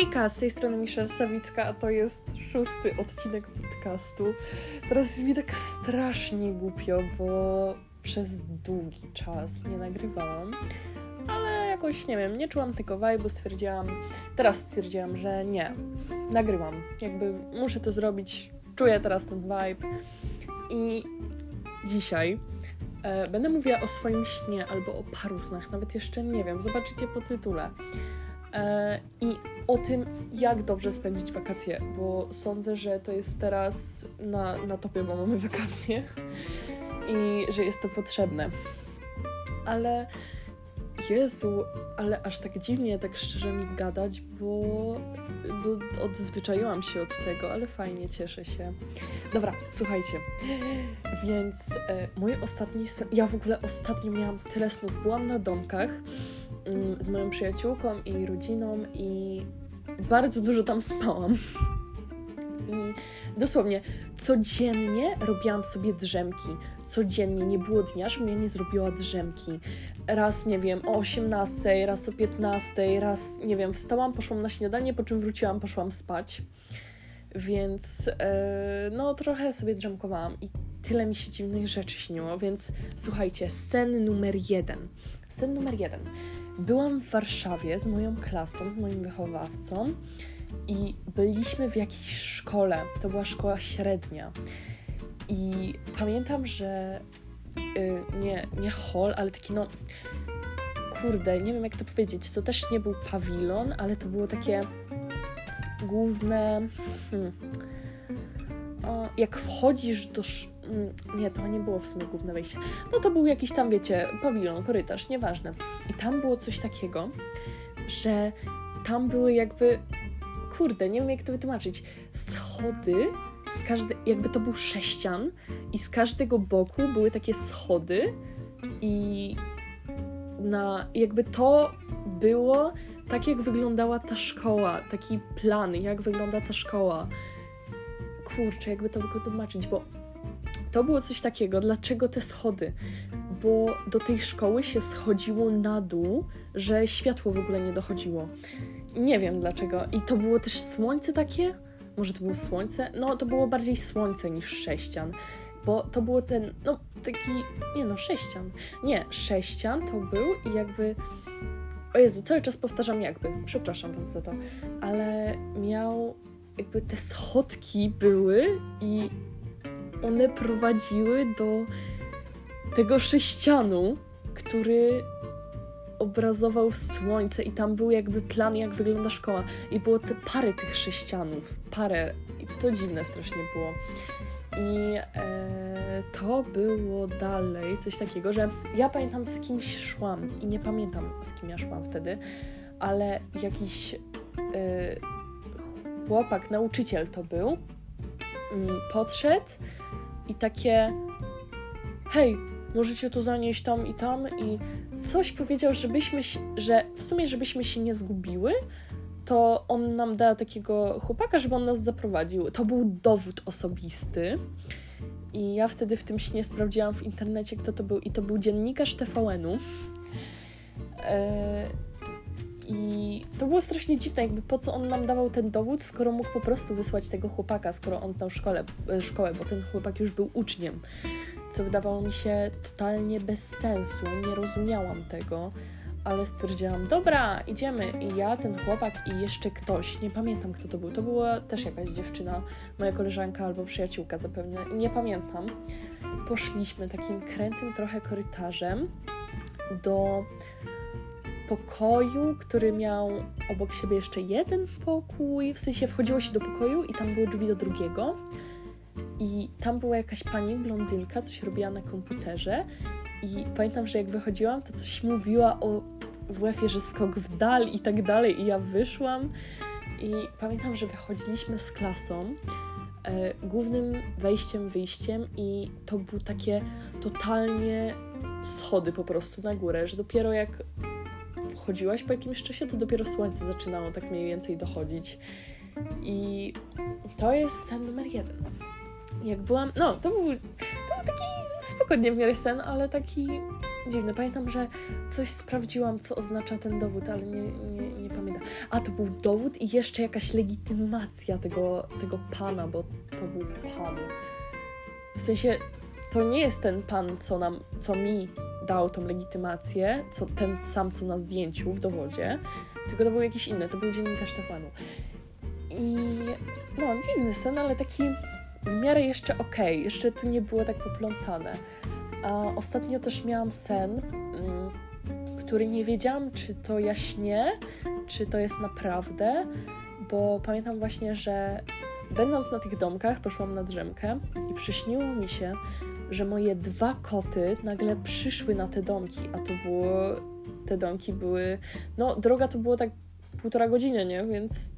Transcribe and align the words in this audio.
Hejka, 0.00 0.28
z 0.28 0.36
tej 0.36 0.50
strony 0.50 0.76
Misza 0.76 1.08
Sawicka, 1.08 1.64
a 1.64 1.72
to 1.72 1.90
jest 1.90 2.20
szósty 2.52 2.96
odcinek 2.98 3.46
podcastu. 3.46 4.24
Teraz 4.88 5.06
jest 5.06 5.18
mi 5.18 5.34
tak 5.34 5.52
strasznie 5.54 6.52
głupio, 6.52 6.98
bo 7.18 7.74
przez 8.02 8.28
długi 8.64 9.00
czas 9.14 9.50
nie 9.70 9.76
nagrywałam, 9.76 10.50
ale 11.28 11.66
jakoś, 11.66 12.06
nie 12.06 12.16
wiem, 12.16 12.38
nie 12.38 12.48
czułam 12.48 12.74
tego 12.74 12.98
vibe'u, 12.98 13.28
stwierdziłam, 13.28 13.86
teraz 14.36 14.56
stwierdziłam, 14.56 15.16
że 15.16 15.44
nie, 15.44 15.74
nagrywam, 16.30 16.74
jakby 17.00 17.32
muszę 17.60 17.80
to 17.80 17.92
zrobić, 17.92 18.50
czuję 18.76 19.00
teraz 19.00 19.24
ten 19.24 19.42
vibe 19.42 19.88
i 20.70 21.04
dzisiaj 21.84 22.38
e, 23.02 23.30
będę 23.30 23.48
mówiła 23.48 23.80
o 23.80 23.88
swoim 23.88 24.24
śnie 24.24 24.66
albo 24.66 24.92
o 24.92 25.02
paru 25.22 25.40
snach, 25.40 25.70
nawet 25.70 25.94
jeszcze 25.94 26.24
nie 26.24 26.44
wiem, 26.44 26.62
zobaczycie 26.62 27.06
po 27.14 27.20
tytule. 27.20 27.70
E, 28.52 29.00
I 29.20 29.36
o 29.66 29.78
tym, 29.78 30.04
jak 30.32 30.62
dobrze 30.62 30.92
spędzić 30.92 31.32
wakacje, 31.32 31.80
bo 31.96 32.28
sądzę, 32.32 32.76
że 32.76 33.00
to 33.00 33.12
jest 33.12 33.40
teraz 33.40 34.06
na, 34.18 34.66
na 34.66 34.78
topie, 34.78 35.04
bo 35.04 35.16
mamy 35.16 35.38
wakacje 35.38 36.02
i 37.08 37.52
że 37.52 37.64
jest 37.64 37.82
to 37.82 37.88
potrzebne. 37.88 38.50
Ale 39.66 40.06
Jezu, 41.10 41.64
ale 41.96 42.22
aż 42.22 42.38
tak 42.38 42.58
dziwnie, 42.58 42.98
tak 42.98 43.16
szczerze 43.16 43.52
mi 43.52 43.64
gadać, 43.76 44.20
bo, 44.20 44.62
bo 45.48 46.04
odzwyczaiłam 46.04 46.82
się 46.82 47.02
od 47.02 47.08
tego, 47.24 47.52
ale 47.52 47.66
fajnie, 47.66 48.08
cieszę 48.08 48.44
się. 48.44 48.72
Dobra, 49.32 49.52
słuchajcie, 49.74 50.18
więc 51.24 51.54
e, 51.88 52.08
mój 52.16 52.34
ostatni 52.42 52.88
sen, 52.88 53.08
ja 53.12 53.26
w 53.26 53.34
ogóle 53.34 53.62
ostatnio 53.62 54.12
miałam 54.12 54.38
tyle 54.38 54.70
snów, 54.70 55.02
byłam 55.02 55.26
na 55.26 55.38
domkach 55.38 55.90
z 57.00 57.08
moją 57.08 57.30
przyjaciółką 57.30 58.02
i 58.02 58.26
rodziną 58.26 58.78
i 58.94 59.40
bardzo 60.10 60.40
dużo 60.40 60.62
tam 60.62 60.82
spałam. 60.82 61.34
I 62.68 62.94
dosłownie 63.40 63.80
codziennie 64.22 65.16
robiłam 65.20 65.64
sobie 65.64 65.92
drzemki. 65.92 66.48
Codziennie, 66.86 67.46
nie 67.46 67.58
było 67.58 67.82
dnia, 67.82 68.08
żebym 68.08 68.28
ja 68.28 68.34
nie 68.34 68.48
zrobiła 68.48 68.90
drzemki. 68.90 69.60
Raz, 70.06 70.46
nie 70.46 70.58
wiem, 70.58 70.80
o 70.88 70.98
18, 70.98 71.86
raz 71.86 72.08
o 72.08 72.12
15, 72.12 73.00
raz, 73.00 73.20
nie 73.44 73.56
wiem, 73.56 73.74
wstałam, 73.74 74.12
poszłam 74.12 74.42
na 74.42 74.48
śniadanie, 74.48 74.94
po 74.94 75.04
czym 75.04 75.20
wróciłam, 75.20 75.60
poszłam 75.60 75.92
spać. 75.92 76.42
Więc 77.34 78.06
yy, 78.06 78.12
no 78.92 79.14
trochę 79.14 79.52
sobie 79.52 79.74
drzemkowałam 79.74 80.36
i 80.40 80.48
tyle 80.82 81.06
mi 81.06 81.14
się 81.14 81.30
dziwnych 81.30 81.68
rzeczy 81.68 81.98
śniło, 81.98 82.38
więc 82.38 82.68
słuchajcie, 82.96 83.50
sen 83.50 84.04
numer 84.04 84.34
jeden. 84.50 84.88
Sen 85.28 85.54
numer 85.54 85.80
jeden. 85.80 86.00
Byłam 86.58 87.00
w 87.00 87.10
Warszawie 87.10 87.78
z 87.78 87.86
moją 87.86 88.16
klasą, 88.16 88.70
z 88.72 88.78
moim 88.78 89.02
wychowawcą 89.02 89.94
i 90.68 90.94
byliśmy 91.16 91.70
w 91.70 91.76
jakiejś 91.76 92.16
szkole. 92.16 92.82
To 93.02 93.08
była 93.08 93.24
szkoła 93.24 93.58
średnia. 93.58 94.30
I 95.28 95.74
pamiętam, 95.98 96.46
że 96.46 97.00
yy, 97.56 98.20
nie, 98.20 98.46
nie 98.60 98.70
hall, 98.70 99.14
ale 99.16 99.30
taki 99.30 99.52
no. 99.52 99.66
Kurde, 101.02 101.40
nie 101.40 101.52
wiem 101.52 101.64
jak 101.64 101.76
to 101.76 101.84
powiedzieć. 101.84 102.30
To 102.30 102.42
też 102.42 102.70
nie 102.70 102.80
był 102.80 102.94
pawilon, 103.10 103.74
ale 103.78 103.96
to 103.96 104.06
było 104.06 104.26
takie 104.26 104.60
główne. 105.86 106.68
Hmm, 107.10 107.32
o, 108.86 109.08
jak 109.16 109.36
wchodzisz 109.36 110.06
do. 110.06 110.22
Mm, 110.70 110.92
nie, 111.16 111.30
to 111.30 111.46
nie 111.46 111.60
było 111.60 111.78
w 111.78 111.86
sumie 111.86 112.06
główne 112.06 112.32
wejście. 112.32 112.58
No 112.92 113.00
to 113.00 113.10
był 113.10 113.26
jakiś 113.26 113.52
tam, 113.52 113.70
wiecie, 113.70 114.06
pawilon, 114.22 114.64
korytarz, 114.64 115.08
nieważne. 115.08 115.52
I 115.90 115.94
tam 115.94 116.20
było 116.20 116.36
coś 116.36 116.58
takiego, 116.58 117.08
że 117.88 118.32
tam 118.86 119.08
były 119.08 119.32
jakby 119.32 119.78
kurde, 120.58 120.88
nie 120.88 121.00
wiem 121.00 121.10
jak 121.10 121.22
to 121.22 121.32
wytłumaczyć, 121.32 121.84
schody, 122.14 123.06
z 123.58 123.68
każdy, 123.68 123.96
jakby 124.06 124.28
to 124.28 124.40
był 124.40 124.52
sześcian 124.52 125.30
i 125.72 125.78
z 125.78 125.88
każdego 125.88 126.38
boku 126.38 126.82
były 126.94 127.10
takie 127.10 127.34
schody 127.34 128.12
i 128.80 129.36
na, 130.38 130.86
jakby 130.94 131.24
to 131.24 131.72
było 132.06 132.72
tak, 133.08 133.26
jak 133.26 133.42
wyglądała 133.42 133.98
ta 133.98 134.16
szkoła, 134.16 134.80
taki 134.90 135.20
plan, 135.42 135.74
jak 135.74 136.02
wygląda 136.02 136.40
ta 136.40 136.52
szkoła. 136.52 137.08
Kurczę, 138.24 138.70
jakby 138.70 138.90
to 138.90 139.00
wytłumaczyć, 139.00 139.66
bo 139.66 139.84
to 140.72 140.84
było 140.84 141.00
coś 141.00 141.20
takiego, 141.20 141.60
dlaczego 141.60 142.08
te 142.08 142.20
schody? 142.20 142.72
Bo 143.42 143.66
do 143.90 143.98
tej 143.98 144.20
szkoły 144.20 144.62
się 144.62 144.80
schodziło 144.80 145.50
na 145.50 145.80
dół, 145.80 146.24
że 146.54 146.86
światło 146.86 147.32
w 147.32 147.38
ogóle 147.38 147.60
nie 147.60 147.72
dochodziło. 147.72 148.28
Nie 148.96 149.18
wiem 149.18 149.40
dlaczego. 149.40 149.84
I 149.92 150.00
to 150.00 150.16
było 150.16 150.40
też 150.40 150.60
słońce 150.60 151.12
takie? 151.12 151.54
Może 151.96 152.12
to 152.12 152.18
było 152.18 152.34
słońce? 152.34 152.90
No, 152.94 153.16
to 153.16 153.26
było 153.26 153.46
bardziej 153.46 153.76
słońce 153.76 154.30
niż 154.30 154.48
sześcian. 154.48 155.12
Bo 155.66 155.82
to 155.82 156.02
było 156.02 156.22
ten, 156.22 156.54
no, 156.64 156.78
taki, 157.04 157.30
nie 157.76 157.84
no, 157.84 157.96
sześcian. 157.96 158.50
Nie, 158.84 159.04
sześcian 159.10 159.86
to 159.86 159.92
był 159.92 160.52
i 160.52 160.56
jakby, 160.56 160.94
o 161.94 161.98
Jezu, 161.98 162.22
cały 162.22 162.42
czas 162.42 162.56
powtarzam 162.56 163.02
jakby, 163.02 163.28
przepraszam 163.44 163.92
Was 163.92 164.12
za 164.12 164.22
to, 164.22 164.32
ale 164.80 165.36
miał, 165.56 166.14
jakby 166.58 166.82
te 166.82 166.96
schodki 166.96 167.90
były 167.98 168.60
i 168.80 169.10
one 170.02 170.28
prowadziły 170.28 171.26
do 171.38 171.64
tego 172.76 172.98
sześcianu, 172.98 173.96
który 174.34 175.02
obrazował 175.98 176.70
słońce 176.72 177.42
i 177.42 177.52
tam 177.52 177.76
był 177.76 177.90
jakby 177.90 178.22
plan, 178.22 178.56
jak 178.56 178.70
wygląda 178.70 179.10
szkoła. 179.10 179.44
I 179.70 179.80
było 179.80 179.98
te 179.98 180.14
pary 180.32 180.54
tych 180.54 180.76
sześcianów. 180.76 181.54
Parę. 181.70 182.14
I 182.40 182.46
to 182.62 182.72
dziwne 182.72 183.04
strasznie 183.04 183.36
było. 183.54 183.72
I 184.56 184.96
e, 184.96 186.02
to 186.20 186.42
było 186.42 187.06
dalej 187.06 187.78
coś 187.84 187.96
takiego, 187.96 188.32
że 188.32 188.48
ja 188.76 188.88
pamiętam 188.88 189.26
z 189.26 189.40
kimś 189.40 189.78
szłam 189.78 190.40
i 190.40 190.46
nie 190.46 190.58
pamiętam 190.58 191.10
z 191.22 191.40
kim 191.40 191.50
ja 191.50 191.58
szłam 191.58 191.84
wtedy, 191.90 192.18
ale 192.78 193.20
jakiś 193.42 193.94
e, 193.94 193.98
chłopak, 196.08 196.50
nauczyciel 196.50 197.06
to 197.06 197.24
był, 197.24 197.56
mm, 198.52 198.80
podszedł 198.92 199.46
i 200.30 200.34
takie 200.34 200.92
hej, 202.10 202.36
możecie 202.74 203.10
to 203.10 203.22
zanieść 203.22 203.62
tam 203.62 203.86
i 203.86 203.94
tam 203.94 204.28
i 204.38 204.58
coś 205.12 205.32
powiedział, 205.32 205.74
żebyśmy, 205.74 206.20
że 206.56 206.84
w 206.94 207.02
sumie 207.02 207.26
żebyśmy 207.26 207.64
się 207.64 207.80
nie 207.80 207.94
zgubiły, 207.94 208.52
to 209.24 209.64
on 209.68 209.96
nam 209.96 210.16
da 210.16 210.34
takiego 210.34 211.00
chłopaka, 211.00 211.38
żeby 211.38 211.54
on 211.54 211.64
nas 211.64 211.82
zaprowadził. 211.82 212.50
To 212.50 212.64
był 212.64 212.84
dowód 213.02 213.42
osobisty. 213.46 214.38
I 215.32 215.54
ja 215.54 215.68
wtedy 215.68 215.96
w 215.96 216.04
tym 216.04 216.18
śnie 216.18 216.44
sprawdziłam 216.44 216.94
w 216.94 217.02
internecie, 217.02 217.56
kto 217.56 217.72
to 217.72 217.82
był. 217.82 217.98
I 217.98 218.10
to 218.10 218.22
był 218.22 218.38
dziennikarz 218.38 218.94
TVN-u. 218.94 219.58
Eee, 221.04 221.66
I 222.72 223.20
to 223.38 223.46
było 223.46 223.60
strasznie 223.60 223.98
dziwne, 223.98 224.22
jakby 224.22 224.42
po 224.42 224.58
co 224.58 224.74
on 224.74 224.88
nam 224.88 225.06
dawał 225.06 225.30
ten 225.30 225.50
dowód, 225.50 225.82
skoro 225.82 226.12
mógł 226.12 226.32
po 226.32 226.40
prostu 226.40 226.74
wysłać 226.74 227.08
tego 227.08 227.28
chłopaka, 227.28 227.72
skoro 227.72 228.00
on 228.00 228.12
znał 228.12 228.30
szkole, 228.30 228.64
e, 228.88 229.02
szkołę, 229.02 229.34
bo 229.34 229.44
ten 229.44 229.62
chłopak 229.72 230.00
już 230.00 230.10
był 230.10 230.30
uczniem 230.34 230.80
co 231.52 231.64
wydawało 231.64 232.02
mi 232.02 232.12
się 232.12 232.50
totalnie 232.62 233.20
bez 233.20 233.44
sensu. 233.44 234.06
Nie 234.28 234.34
rozumiałam 234.34 235.04
tego, 235.04 235.52
ale 236.04 236.26
stwierdziłam, 236.26 236.86
dobra, 236.86 237.40
idziemy. 237.40 237.92
I 238.00 238.16
ja, 238.16 238.36
ten 238.36 238.58
chłopak 238.64 238.92
i 239.06 239.20
jeszcze 239.20 239.50
ktoś, 239.50 240.00
nie 240.02 240.10
pamiętam 240.10 240.52
kto 240.52 240.68
to 240.68 240.78
był, 240.78 240.90
to 240.90 241.02
była 241.02 241.40
też 241.40 241.64
jakaś 241.64 241.88
dziewczyna, 241.88 242.42
moja 242.78 242.92
koleżanka 242.92 243.44
albo 243.44 243.64
przyjaciółka 243.64 244.18
zapewne, 244.18 244.58
nie 244.76 244.90
pamiętam. 244.90 245.46
Poszliśmy 246.28 246.88
takim 246.88 247.20
krętym 247.20 247.72
trochę 247.72 248.00
korytarzem 248.00 248.88
do 249.82 250.24
pokoju, 251.50 252.36
który 252.40 252.72
miał 252.72 253.10
obok 253.50 253.72
siebie 253.72 253.96
jeszcze 253.96 254.20
jeden 254.20 254.66
pokój, 254.84 255.54
w 255.54 255.58
sensie 255.58 255.88
wchodziło 255.88 256.20
się 256.20 256.32
do 256.32 256.40
pokoju 256.40 256.84
i 256.84 256.94
tam 256.94 257.14
były 257.14 257.26
drzwi 257.26 257.46
do 257.46 257.56
drugiego 257.56 258.16
i 259.18 259.48
tam 259.60 259.78
była 259.78 259.96
jakaś 259.96 260.22
pani 260.22 260.54
blondynka, 260.54 261.22
coś 261.22 261.42
robiła 261.42 261.70
na 261.70 261.82
komputerze. 261.82 262.64
I 263.22 263.44
pamiętam, 263.56 263.86
że 263.86 263.98
jak 263.98 264.08
wychodziłam, 264.08 264.62
to 264.62 264.72
coś 264.72 265.02
mówiła 265.02 265.60
o 265.60 265.82
WF-ie, 266.28 266.68
że 266.68 266.80
skok 266.80 267.18
w 267.18 267.36
dal 267.36 267.68
i 267.68 267.80
tak 267.80 268.02
dalej. 268.02 268.40
I 268.40 268.46
ja 268.46 268.58
wyszłam 268.58 269.32
i 270.00 270.12
pamiętam, 270.40 270.76
że 270.76 270.86
wychodziliśmy 270.86 271.58
z 271.58 271.72
klasą 271.72 272.20
e, 273.04 273.34
głównym 273.42 273.92
wejściem, 274.18 274.68
wyjściem 274.68 275.26
i 275.36 275.70
to 275.86 275.98
były 275.98 276.20
takie 276.20 276.62
totalnie 277.00 277.94
schody 278.42 278.92
po 278.92 279.04
prostu 279.04 279.42
na 279.42 279.54
górę, 279.54 279.88
że 279.88 279.96
dopiero 279.96 280.32
jak 280.32 280.48
wchodziłaś 281.70 282.02
po 282.02 282.12
jakimś 282.12 282.42
czasie, 282.42 282.66
to 282.66 282.76
dopiero 282.76 283.04
słońce 283.04 283.46
zaczynało 283.46 283.90
tak 283.90 284.10
mniej 284.10 284.26
więcej 284.26 284.56
dochodzić. 284.56 285.18
I 286.02 286.52
to 287.16 287.32
jest 287.32 287.68
ten 287.68 287.86
numer 287.86 288.06
jeden 288.06 288.44
jak 289.24 289.38
byłam, 289.38 289.72
no 289.76 289.94
to 289.94 290.10
był, 290.10 290.24
to 290.24 290.96
był 290.96 291.06
taki 291.06 291.22
spokojnie 291.76 292.12
w 292.12 292.16
miarę 292.16 292.34
sen, 292.34 292.60
ale 292.60 292.88
taki 292.88 293.28
dziwny. 293.90 294.14
Pamiętam, 294.14 294.50
że 294.50 294.66
coś 295.10 295.28
sprawdziłam, 295.28 296.00
co 296.00 296.16
oznacza 296.16 296.58
ten 296.58 296.78
dowód, 296.78 297.08
ale 297.08 297.22
nie, 297.22 297.42
nie, 297.42 298.02
nie 298.02 298.10
pamiętam. 298.10 298.42
A, 298.70 298.80
to 298.80 298.90
był 298.90 299.08
dowód 299.22 299.60
i 299.60 299.76
jeszcze 299.76 300.02
jakaś 300.02 300.34
legitymacja 300.34 301.38
tego, 301.38 301.88
tego 302.00 302.18
pana, 302.38 302.68
bo 302.68 302.84
to 303.10 303.26
był 303.26 303.46
pan. 303.76 303.96
W 305.16 305.20
sensie, 305.20 305.58
to 306.10 306.22
nie 306.22 306.40
jest 306.40 306.62
ten 306.62 306.82
pan, 306.82 307.16
co 307.16 307.38
nam, 307.38 307.60
co 307.80 307.94
mi 307.94 308.28
dał 308.66 308.90
tą 308.90 309.04
legitymację, 309.04 310.04
co 310.12 310.26
ten 310.26 310.58
sam, 310.72 310.92
co 310.92 311.04
na 311.04 311.18
zdjęciu 311.18 311.72
w 311.72 311.80
dowodzie, 311.80 312.38
tylko 312.88 313.04
to 313.04 313.10
był 313.10 313.22
jakiś 313.22 313.48
inny, 313.48 313.68
to 313.68 313.76
był 313.76 313.92
dziennikarz 313.92 314.30
Stefanu. 314.30 314.66
I 315.70 315.96
no, 316.78 316.86
dziwny 317.06 317.34
sen, 317.34 317.58
ale 317.58 317.76
taki 317.76 318.02
w 318.62 318.82
miarę 318.82 319.02
jeszcze 319.02 319.38
okay. 319.38 319.74
jeszcze 319.74 320.12
tu 320.12 320.28
nie 320.28 320.42
było 320.42 320.64
tak 320.64 320.76
poplątane. 320.76 321.52
A 322.24 322.44
ostatnio 322.56 323.00
też 323.00 323.24
miałam 323.24 323.50
sen, 323.50 324.00
mm, 324.34 324.70
który 325.38 325.66
nie 325.66 325.84
wiedziałam, 325.84 326.30
czy 326.30 326.54
to 326.54 326.78
jaśnie, 326.78 327.52
czy 328.06 328.26
to 328.26 328.38
jest 328.38 328.58
naprawdę, 328.58 329.46
bo 330.10 330.40
pamiętam 330.44 330.78
właśnie, 330.78 331.14
że 331.14 331.62
będąc 332.10 332.52
na 332.52 332.58
tych 332.58 332.78
domkach, 332.78 333.20
poszłam 333.20 333.54
na 333.54 333.64
drzemkę 333.64 334.18
i 334.50 334.54
przyśniło 334.54 335.04
mi 335.04 335.28
się, 335.28 335.52
że 336.10 336.24
moje 336.24 336.56
dwa 336.56 336.94
koty 337.02 337.56
nagle 337.64 337.96
przyszły 337.96 338.54
na 338.54 338.68
te 338.68 338.82
domki, 338.82 339.20
a 339.32 339.38
to 339.38 339.52
było, 339.64 339.90
te 340.66 340.78
domki 340.78 341.12
były, 341.12 341.58
no 341.98 342.16
droga 342.16 342.48
to 342.48 342.58
było 342.58 342.76
tak 342.76 342.90
półtora 343.42 343.68
godziny, 343.68 344.06
nie, 344.06 344.24
więc 344.24 344.70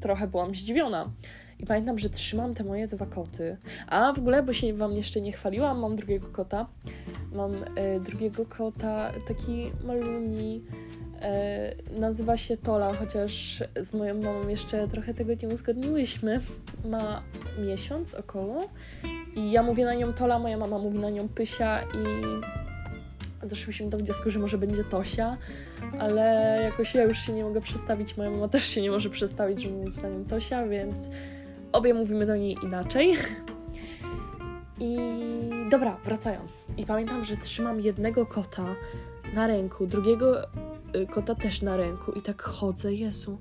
trochę 0.00 0.26
byłam 0.28 0.54
zdziwiona. 0.54 1.10
I 1.58 1.66
pamiętam, 1.66 1.98
że 1.98 2.10
trzymam 2.10 2.54
te 2.54 2.64
moje 2.64 2.86
dwa 2.86 3.06
koty. 3.06 3.56
A 3.86 4.12
w 4.12 4.18
ogóle, 4.18 4.42
bo 4.42 4.52
się 4.52 4.74
Wam 4.74 4.92
jeszcze 4.92 5.20
nie 5.20 5.32
chwaliłam, 5.32 5.80
mam 5.80 5.96
drugiego 5.96 6.26
kota. 6.28 6.66
Mam 7.32 7.52
e, 7.76 8.00
drugiego 8.00 8.46
kota, 8.46 9.12
taki 9.28 9.70
maluni. 9.84 10.62
E, 11.24 11.74
nazywa 12.00 12.36
się 12.36 12.56
Tola, 12.56 12.94
chociaż 12.94 13.62
z 13.80 13.94
moją 13.94 14.14
mamą 14.14 14.48
jeszcze 14.48 14.88
trochę 14.88 15.14
tego 15.14 15.32
nie 15.42 15.48
uzgodniłyśmy. 15.48 16.40
Ma 16.84 17.22
miesiąc 17.58 18.14
około. 18.14 18.68
I 19.36 19.52
ja 19.52 19.62
mówię 19.62 19.84
na 19.84 19.94
nią 19.94 20.12
Tola, 20.12 20.38
moja 20.38 20.58
mama 20.58 20.78
mówi 20.78 20.98
na 20.98 21.10
nią 21.10 21.28
Pysia 21.28 21.80
i 21.82 23.46
doszliśmy 23.46 23.90
do 23.90 23.98
wniosku, 23.98 24.30
że 24.30 24.38
może 24.38 24.58
będzie 24.58 24.84
Tosia, 24.84 25.36
ale 25.98 26.58
jakoś 26.62 26.94
ja 26.94 27.02
już 27.02 27.18
się 27.18 27.32
nie 27.32 27.44
mogę 27.44 27.60
przestawić, 27.60 28.16
moja 28.16 28.30
mama 28.30 28.48
też 28.48 28.64
się 28.64 28.82
nie 28.82 28.90
może 28.90 29.10
przestawić, 29.10 29.62
żeby 29.62 29.74
mówić 29.74 29.96
na 29.96 30.08
nią 30.08 30.24
Tosia, 30.24 30.66
więc 30.66 30.94
obie 31.72 31.94
mówimy 31.94 32.26
do 32.26 32.36
niej 32.36 32.56
inaczej. 32.62 33.16
I 34.80 34.96
dobra, 35.70 35.96
wracając. 36.04 36.50
I 36.76 36.86
pamiętam, 36.86 37.24
że 37.24 37.36
trzymam 37.36 37.80
jednego 37.80 38.26
kota 38.26 38.74
na 39.34 39.46
ręku, 39.46 39.86
drugiego 39.86 40.36
kota 41.10 41.34
też 41.34 41.62
na 41.62 41.76
ręku 41.76 42.12
i 42.12 42.22
tak 42.22 42.42
chodzę, 42.42 42.94
Jezu, 42.94 43.38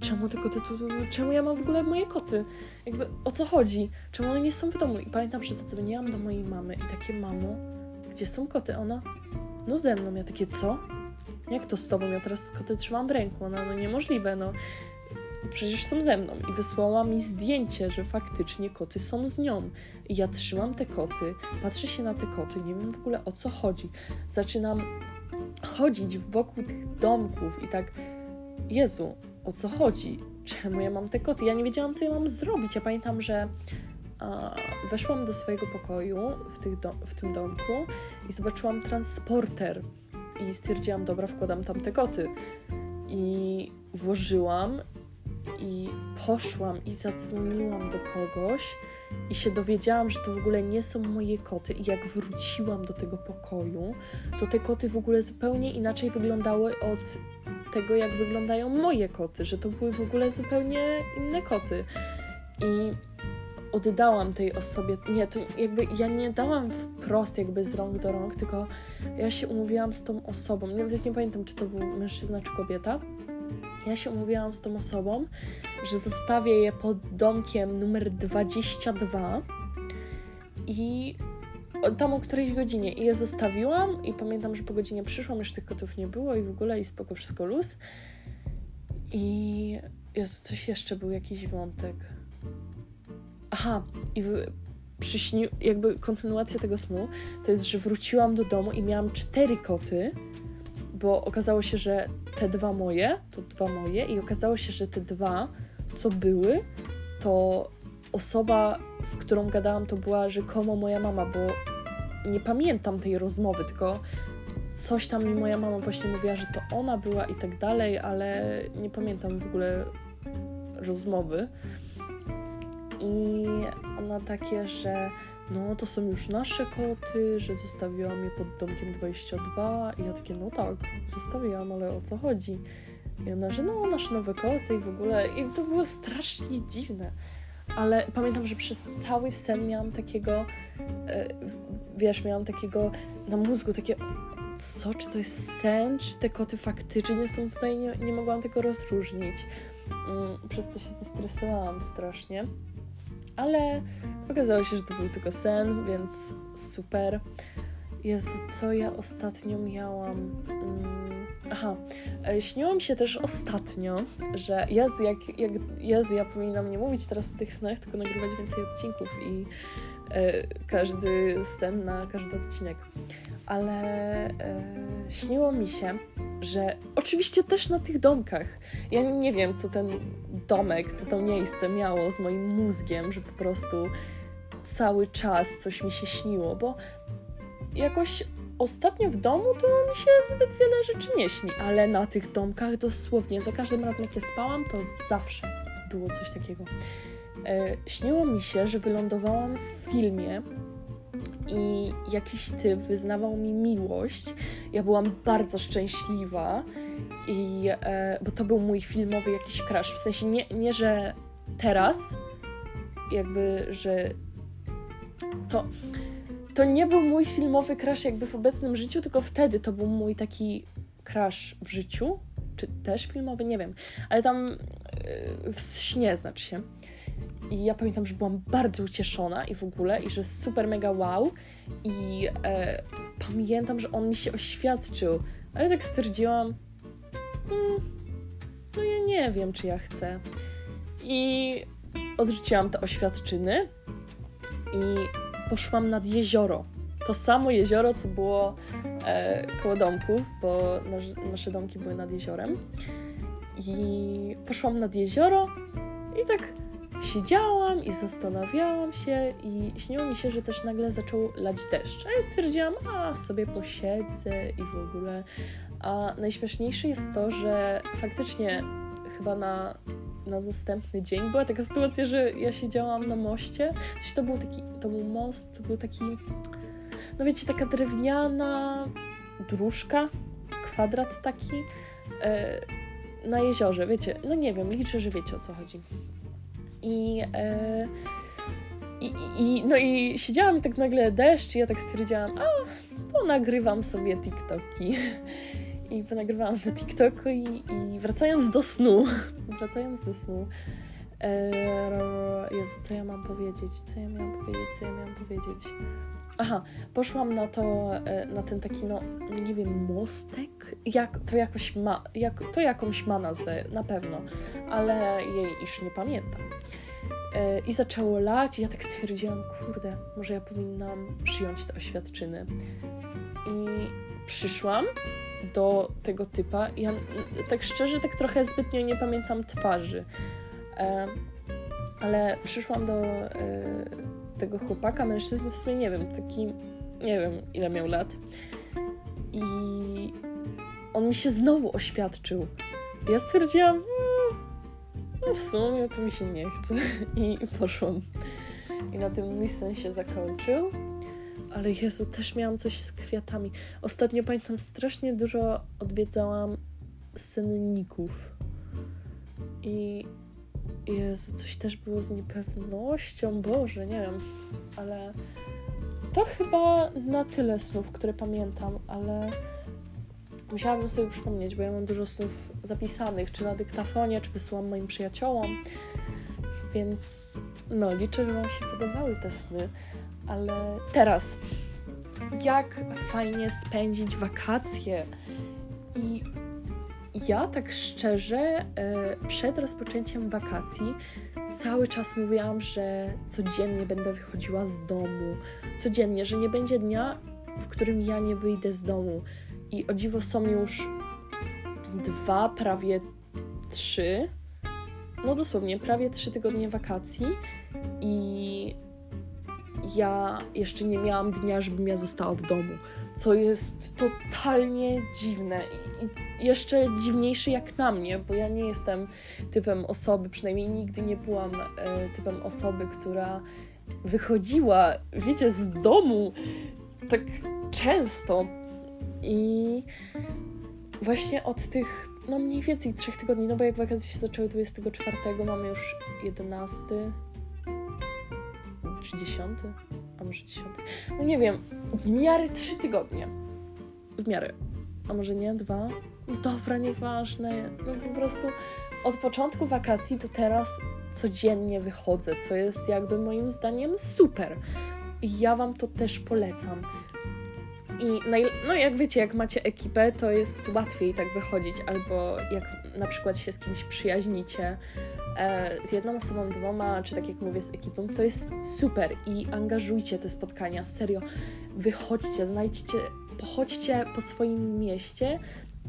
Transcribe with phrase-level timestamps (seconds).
[0.00, 2.44] czemu te koty tu, czemu ja mam w ogóle moje koty?
[2.86, 3.90] Jakby o co chodzi?
[4.12, 4.98] Czemu one nie są w domu?
[4.98, 7.56] I pamiętam, że zadzwoniłam do mojej mamy i takie, mamo,
[8.10, 8.76] gdzie są koty?
[8.76, 9.02] Ona,
[9.66, 10.14] no ze mną.
[10.14, 10.78] Ja takie, co?
[11.50, 12.06] Jak to z tobą?
[12.06, 13.44] Ja teraz koty trzymam w ręku.
[13.44, 14.52] Ona, no niemożliwe, no
[15.52, 16.32] przecież są ze mną.
[16.50, 19.70] I wysłała mi zdjęcie, że faktycznie koty są z nią.
[20.08, 23.32] I ja trzymam te koty, patrzę się na te koty, nie wiem w ogóle o
[23.32, 23.90] co chodzi.
[24.32, 24.82] Zaczynam
[25.66, 27.92] chodzić wokół tych domków i tak,
[28.68, 29.14] Jezu,
[29.44, 30.18] o co chodzi?
[30.44, 31.44] Czemu ja mam te koty?
[31.44, 32.74] Ja nie wiedziałam, co ja mam zrobić.
[32.74, 33.48] Ja pamiętam, że
[34.18, 34.54] a,
[34.90, 36.18] weszłam do swojego pokoju
[36.54, 37.72] w, do, w tym domku
[38.30, 39.82] i zobaczyłam transporter.
[40.48, 42.28] I stwierdziłam, dobra, wkładam tam te koty.
[43.08, 44.80] I włożyłam
[45.60, 45.88] i
[46.26, 48.62] poszłam i zadzwoniłam do kogoś
[49.30, 51.72] i się dowiedziałam, że to w ogóle nie są moje koty.
[51.72, 53.94] I jak wróciłam do tego pokoju,
[54.40, 56.98] to te koty w ogóle zupełnie inaczej wyglądały od
[57.72, 61.84] tego, jak wyglądają moje koty, że to były w ogóle zupełnie inne koty.
[62.60, 62.92] I
[63.72, 68.34] oddałam tej osobie, nie, to jakby ja nie dałam wprost jakby z rąk do rąk,
[68.36, 68.66] tylko
[69.18, 73.00] ja się umówiłam z tą osobą, nawet nie pamiętam, czy to był mężczyzna, czy kobieta,
[73.88, 75.26] ja się umówiłam z tą osobą,
[75.90, 79.42] że zostawię je pod domkiem numer 22
[80.66, 81.14] i
[81.98, 85.64] tam o którejś godzinie i je zostawiłam i pamiętam, że po godzinie przyszłam, już tych
[85.64, 87.76] kotów nie było i w ogóle i spoko, wszystko luz.
[89.12, 89.78] I
[90.16, 91.94] Jezu, coś jeszcze był jakiś wątek.
[93.50, 93.82] Aha,
[94.14, 94.28] i w,
[95.00, 97.08] przyśni, jakby kontynuacja tego snu
[97.46, 100.10] to jest, że wróciłam do domu i miałam cztery koty,
[101.00, 102.08] bo okazało się, że
[102.40, 105.48] te dwa moje, to dwa moje i okazało się, że te dwa,
[105.96, 106.60] co były,
[107.20, 107.68] to
[108.12, 111.38] osoba, z którą gadałam, to była rzekomo moja mama, bo
[112.30, 114.00] nie pamiętam tej rozmowy, tylko
[114.76, 118.44] coś tam mi moja mama właśnie mówiła, że to ona była i tak dalej, ale
[118.82, 119.84] nie pamiętam w ogóle
[120.76, 121.48] rozmowy.
[123.00, 123.44] I
[123.98, 125.10] ona takie, że
[125.50, 130.34] no to są już nasze koty, że zostawiłam je pod domkiem 22 i ja takie,
[130.34, 130.76] no tak,
[131.14, 132.58] zostawiłam, ale o co chodzi?
[133.26, 137.10] I ona, że no, nasze nowe koty i w ogóle i to było strasznie dziwne.
[137.76, 140.44] Ale pamiętam, że przez cały sen miałam takiego,
[141.06, 141.28] e,
[141.96, 142.90] wiesz, miałam takiego
[143.28, 143.96] na mózgu takie,
[144.58, 148.62] co, czy to jest sen, czy te koty faktycznie są tutaj, nie, nie mogłam tego
[148.62, 149.36] rozróżnić.
[150.08, 152.46] Mm, przez to się zestresowałam strasznie
[153.38, 153.82] ale
[154.30, 156.10] okazało się, że to był tylko sen, więc
[156.74, 157.20] super.
[158.04, 158.30] Jezu,
[158.60, 160.44] co ja ostatnio miałam?
[160.48, 161.76] Mm, aha,
[162.28, 163.96] e, śniło mi się też ostatnio,
[164.34, 168.30] że Jezu, jak, jak, Jezu, ja powinnam nie mówić teraz o tych snach, tylko nagrywać
[168.38, 169.46] więcej odcinków i
[170.10, 172.76] e, każdy sen na każdy odcinek.
[173.48, 173.82] Ale
[174.26, 174.62] e,
[175.08, 175.98] śniło mi się,
[176.40, 178.46] że oczywiście też na tych domkach.
[178.90, 179.90] Ja nie wiem, co ten
[180.48, 183.76] domek, co to miejsce miało z moim mózgiem, że po prostu
[184.74, 186.76] cały czas coś mi się śniło, bo
[187.74, 188.24] jakoś
[188.58, 192.76] ostatnio w domu to mi się zbyt wiele rzeczy nie śni, ale na tych domkach
[192.76, 194.78] dosłownie, za każdym razem jak ja spałam, to
[195.08, 195.48] zawsze
[195.90, 196.64] było coś takiego.
[197.46, 200.42] E, śniło mi się, że wylądowałam w filmie
[201.48, 204.34] i jakiś typ wyznawał mi miłość.
[204.72, 206.64] Ja byłam bardzo szczęśliwa,
[207.28, 209.92] i, e, bo to był mój filmowy jakiś crash.
[209.92, 211.14] W sensie nie, nie, że
[211.58, 211.98] teraz,
[213.12, 214.10] jakby, że
[215.48, 215.64] to,
[216.54, 220.16] to nie był mój filmowy crash jakby w obecnym życiu, tylko wtedy to był mój
[220.16, 220.64] taki
[221.04, 222.18] crash w życiu,
[222.56, 223.74] czy też filmowy, nie wiem,
[224.08, 224.56] ale tam
[225.44, 226.62] yy, w śnie znaczy się.
[227.50, 231.32] I ja pamiętam, że byłam bardzo ucieszona i w ogóle, i że super mega wow.
[231.84, 232.82] I e,
[233.28, 235.18] pamiętam, że on mi się oświadczył,
[235.54, 236.54] ale tak stwierdziłam,
[237.48, 237.98] hmm,
[238.76, 240.20] no ja nie wiem, czy ja chcę.
[241.04, 241.54] I
[242.18, 243.68] odrzuciłam te oświadczyny
[244.72, 244.96] i
[245.50, 246.64] poszłam nad jezioro.
[247.06, 248.56] To samo jezioro, co było
[249.04, 252.56] e, koło domków, bo nasz, nasze domki były nad jeziorem.
[253.66, 255.46] I poszłam nad jezioro
[256.22, 256.52] i tak
[257.02, 262.06] siedziałam i zastanawiałam się i śniło mi się, że też nagle zaczął lać deszcz.
[262.06, 265.24] A ja stwierdziłam, a sobie posiedzę i w ogóle.
[265.80, 268.62] A najśmieszniejsze jest to, że faktycznie
[269.18, 269.78] chyba na,
[270.26, 273.72] na następny dzień była taka sytuacja, że ja siedziałam na moście.
[274.14, 276.04] To był taki, to był most, to był taki,
[277.18, 278.86] no wiecie, taka drewniana
[279.48, 280.08] dróżka,
[280.64, 281.52] kwadrat taki
[282.22, 282.60] e,
[283.28, 285.80] na jeziorze, wiecie, no nie wiem, liczę, że wiecie o co chodzi.
[286.82, 287.88] I, e,
[289.00, 292.44] i, i, no i siedziałam i tak nagle deszcz i ja tak stwierdziłam, a,
[293.12, 294.96] to nagrywam sobie TikToki.
[295.90, 297.62] I ponagrywałam do TikToku i,
[297.94, 299.04] i wracając do snu,
[299.58, 300.46] wracając do snu,
[301.20, 301.50] e,
[302.50, 303.72] Jezu, co ja mam powiedzieć?
[303.94, 304.66] Co ja miałam powiedzieć?
[304.78, 305.64] Co ja miałam powiedzieć?
[306.40, 306.62] Aha,
[306.94, 309.00] poszłam na to, e, na ten taki, no,
[309.42, 310.76] nie wiem, mostek?
[310.86, 314.20] Jak, to jakoś ma, jak, to jakąś ma nazwę, na pewno,
[314.70, 316.40] ale jej iż nie pamiętam.
[317.34, 322.46] E, I zaczęło lać i ja tak stwierdziłam, kurde, może ja powinnam przyjąć te oświadczyny.
[323.46, 323.66] I
[324.26, 324.84] przyszłam
[325.54, 326.68] do tego typa.
[326.76, 326.92] Ja
[327.48, 330.04] tak szczerze, tak trochę zbytnio nie pamiętam twarzy.
[330.76, 331.08] E,
[332.00, 333.02] ale przyszłam do
[334.38, 336.46] tego chłopaka, mężczyzny, w sumie nie wiem, taki,
[337.02, 338.16] nie wiem ile miał lat.
[339.32, 339.42] I
[340.94, 342.46] on mi się znowu oświadczył.
[343.10, 343.84] Ja stwierdziłam, mm,
[345.26, 346.74] no w sumie to mi się nie chce.
[347.16, 348.00] I poszłam.
[348.92, 350.70] I na tym listen się zakończył.
[351.54, 353.50] Ale Jezu, też miałam coś z kwiatami.
[353.82, 356.56] Ostatnio pamiętam, strasznie dużo odwiedzałam
[357.16, 358.10] senników.
[359.62, 360.04] I
[360.86, 363.42] Jezu, coś też było z niepewnością.
[363.42, 364.20] Boże, nie wiem.
[364.76, 365.12] Ale
[366.12, 369.30] to chyba na tyle snów, które pamiętam, ale
[370.52, 372.30] musiałabym sobie przypomnieć, bo ja mam dużo snów
[372.64, 375.46] zapisanych, czy na dyktafonie, czy wysyłam moim przyjaciołom.
[376.74, 376.96] Więc
[377.70, 379.68] no, liczę, że Wam się podobały te sny.
[380.26, 381.24] Ale teraz,
[382.42, 382.80] jak
[383.12, 385.06] fajnie spędzić wakacje?
[385.96, 386.22] I
[387.28, 388.64] ja tak szczerze, e,
[389.28, 390.94] przed rozpoczęciem wakacji
[391.58, 395.36] cały czas mówiłam, że codziennie będę wychodziła z domu.
[395.78, 397.18] Codziennie, że nie będzie dnia,
[397.58, 399.22] w którym ja nie wyjdę z domu.
[399.70, 400.88] I o dziwo są już
[402.04, 403.00] dwa, prawie
[403.70, 404.28] trzy,
[405.24, 407.26] no dosłownie, prawie trzy tygodnie wakacji.
[408.00, 408.74] I
[409.96, 412.72] ja jeszcze nie miałam dnia, żebym ja została w domu,
[413.18, 415.60] co jest totalnie dziwne
[416.02, 419.08] i jeszcze dziwniejsze jak na mnie, bo ja nie jestem
[419.50, 423.40] typem osoby, przynajmniej nigdy nie byłam e, typem osoby, która
[424.04, 426.32] wychodziła, wiecie, z domu
[427.08, 427.20] tak
[427.70, 428.46] często.
[429.22, 429.82] I
[431.02, 435.16] właśnie od tych no mniej więcej trzech tygodni, no bo jak wakacje się zaczęły 24,
[435.46, 436.76] mamy już 11,
[439.02, 439.62] czy dziesiąty,
[440.20, 440.82] a może dziesiąty.
[441.18, 441.58] No nie wiem,
[441.94, 443.28] w miarę trzy tygodnie.
[444.18, 444.52] W miarę.
[445.08, 445.88] A może nie, dwa?
[446.28, 447.70] No dobra, nieważne.
[447.86, 448.46] No po prostu
[449.04, 450.68] od początku wakacji do teraz
[451.14, 454.56] codziennie wychodzę, co jest jakby moim zdaniem super.
[455.22, 456.82] I ja Wam to też polecam.
[458.00, 458.30] I
[458.66, 462.64] no jak wiecie, jak macie ekipę, to jest łatwiej tak wychodzić, albo jak
[462.98, 464.76] na przykład się z kimś przyjaźnicie,
[465.88, 470.18] z jedną osobą, dwoma, czy tak jak mówię, z ekipą, to jest super i angażujcie
[470.18, 471.20] te spotkania, serio.
[471.76, 472.98] Wychodźcie, znajdźcie,
[473.38, 475.38] pochodźcie po swoim mieście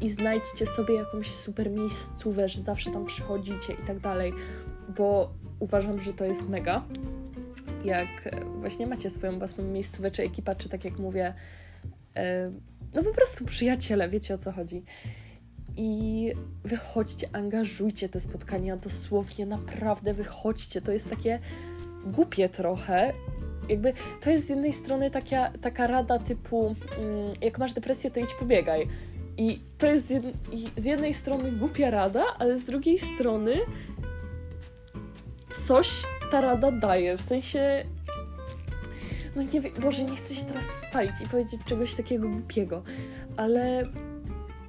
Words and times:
i 0.00 0.10
znajdźcie 0.10 0.66
sobie 0.66 0.94
jakąś 0.94 1.30
super 1.30 1.70
miejscówę, 1.70 2.48
że 2.48 2.60
zawsze 2.60 2.90
tam 2.90 3.06
przychodzicie 3.06 3.72
i 3.72 3.86
tak 3.86 3.98
dalej, 3.98 4.32
bo 4.96 5.32
uważam, 5.60 6.02
że 6.02 6.12
to 6.12 6.24
jest 6.24 6.48
mega. 6.48 6.84
Jak 7.84 8.08
właśnie 8.60 8.86
macie 8.86 9.10
swoją 9.10 9.38
własną 9.38 9.64
miejscówę, 9.64 10.10
czy 10.10 10.22
ekipa, 10.22 10.54
czy 10.54 10.68
tak 10.68 10.84
jak 10.84 10.98
mówię, 10.98 11.34
e, 12.16 12.50
no 12.94 13.02
po 13.02 13.12
prostu 13.12 13.44
przyjaciele, 13.44 14.08
wiecie 14.08 14.34
o 14.34 14.38
co 14.38 14.52
chodzi 14.52 14.82
i 15.76 16.32
wychodźcie, 16.64 17.28
angażujcie 17.32 18.08
te 18.08 18.20
spotkania, 18.20 18.76
dosłownie, 18.76 19.46
naprawdę 19.46 20.14
wychodźcie. 20.14 20.80
To 20.80 20.92
jest 20.92 21.10
takie 21.10 21.38
głupie 22.04 22.48
trochę, 22.48 23.12
Jakby 23.70 23.92
to 24.20 24.30
jest 24.30 24.46
z 24.46 24.48
jednej 24.48 24.72
strony 24.72 25.10
taka, 25.10 25.50
taka 25.50 25.86
rada 25.86 26.18
typu, 26.18 26.66
mm, 26.66 27.34
jak 27.40 27.58
masz 27.58 27.72
depresję, 27.72 28.10
to 28.10 28.20
idź 28.20 28.34
pobiegaj. 28.38 28.88
I 29.36 29.60
to 29.78 29.86
jest 29.86 30.08
z, 30.08 30.22
z 30.76 30.84
jednej 30.84 31.14
strony 31.14 31.52
głupia 31.52 31.90
rada, 31.90 32.24
ale 32.38 32.58
z 32.58 32.64
drugiej 32.64 32.98
strony 32.98 33.54
coś 35.66 36.02
ta 36.30 36.40
rada 36.40 36.72
daje. 36.72 37.16
W 37.16 37.22
sensie 37.22 37.84
no 39.36 39.42
nie 39.42 39.60
wiem, 39.60 39.72
Boże, 39.82 40.04
nie 40.04 40.16
chcę 40.16 40.34
się 40.34 40.44
teraz 40.44 40.64
spalić 40.88 41.12
i 41.24 41.28
powiedzieć 41.28 41.60
czegoś 41.66 41.94
takiego 41.94 42.28
głupiego, 42.28 42.82
ale 43.36 43.84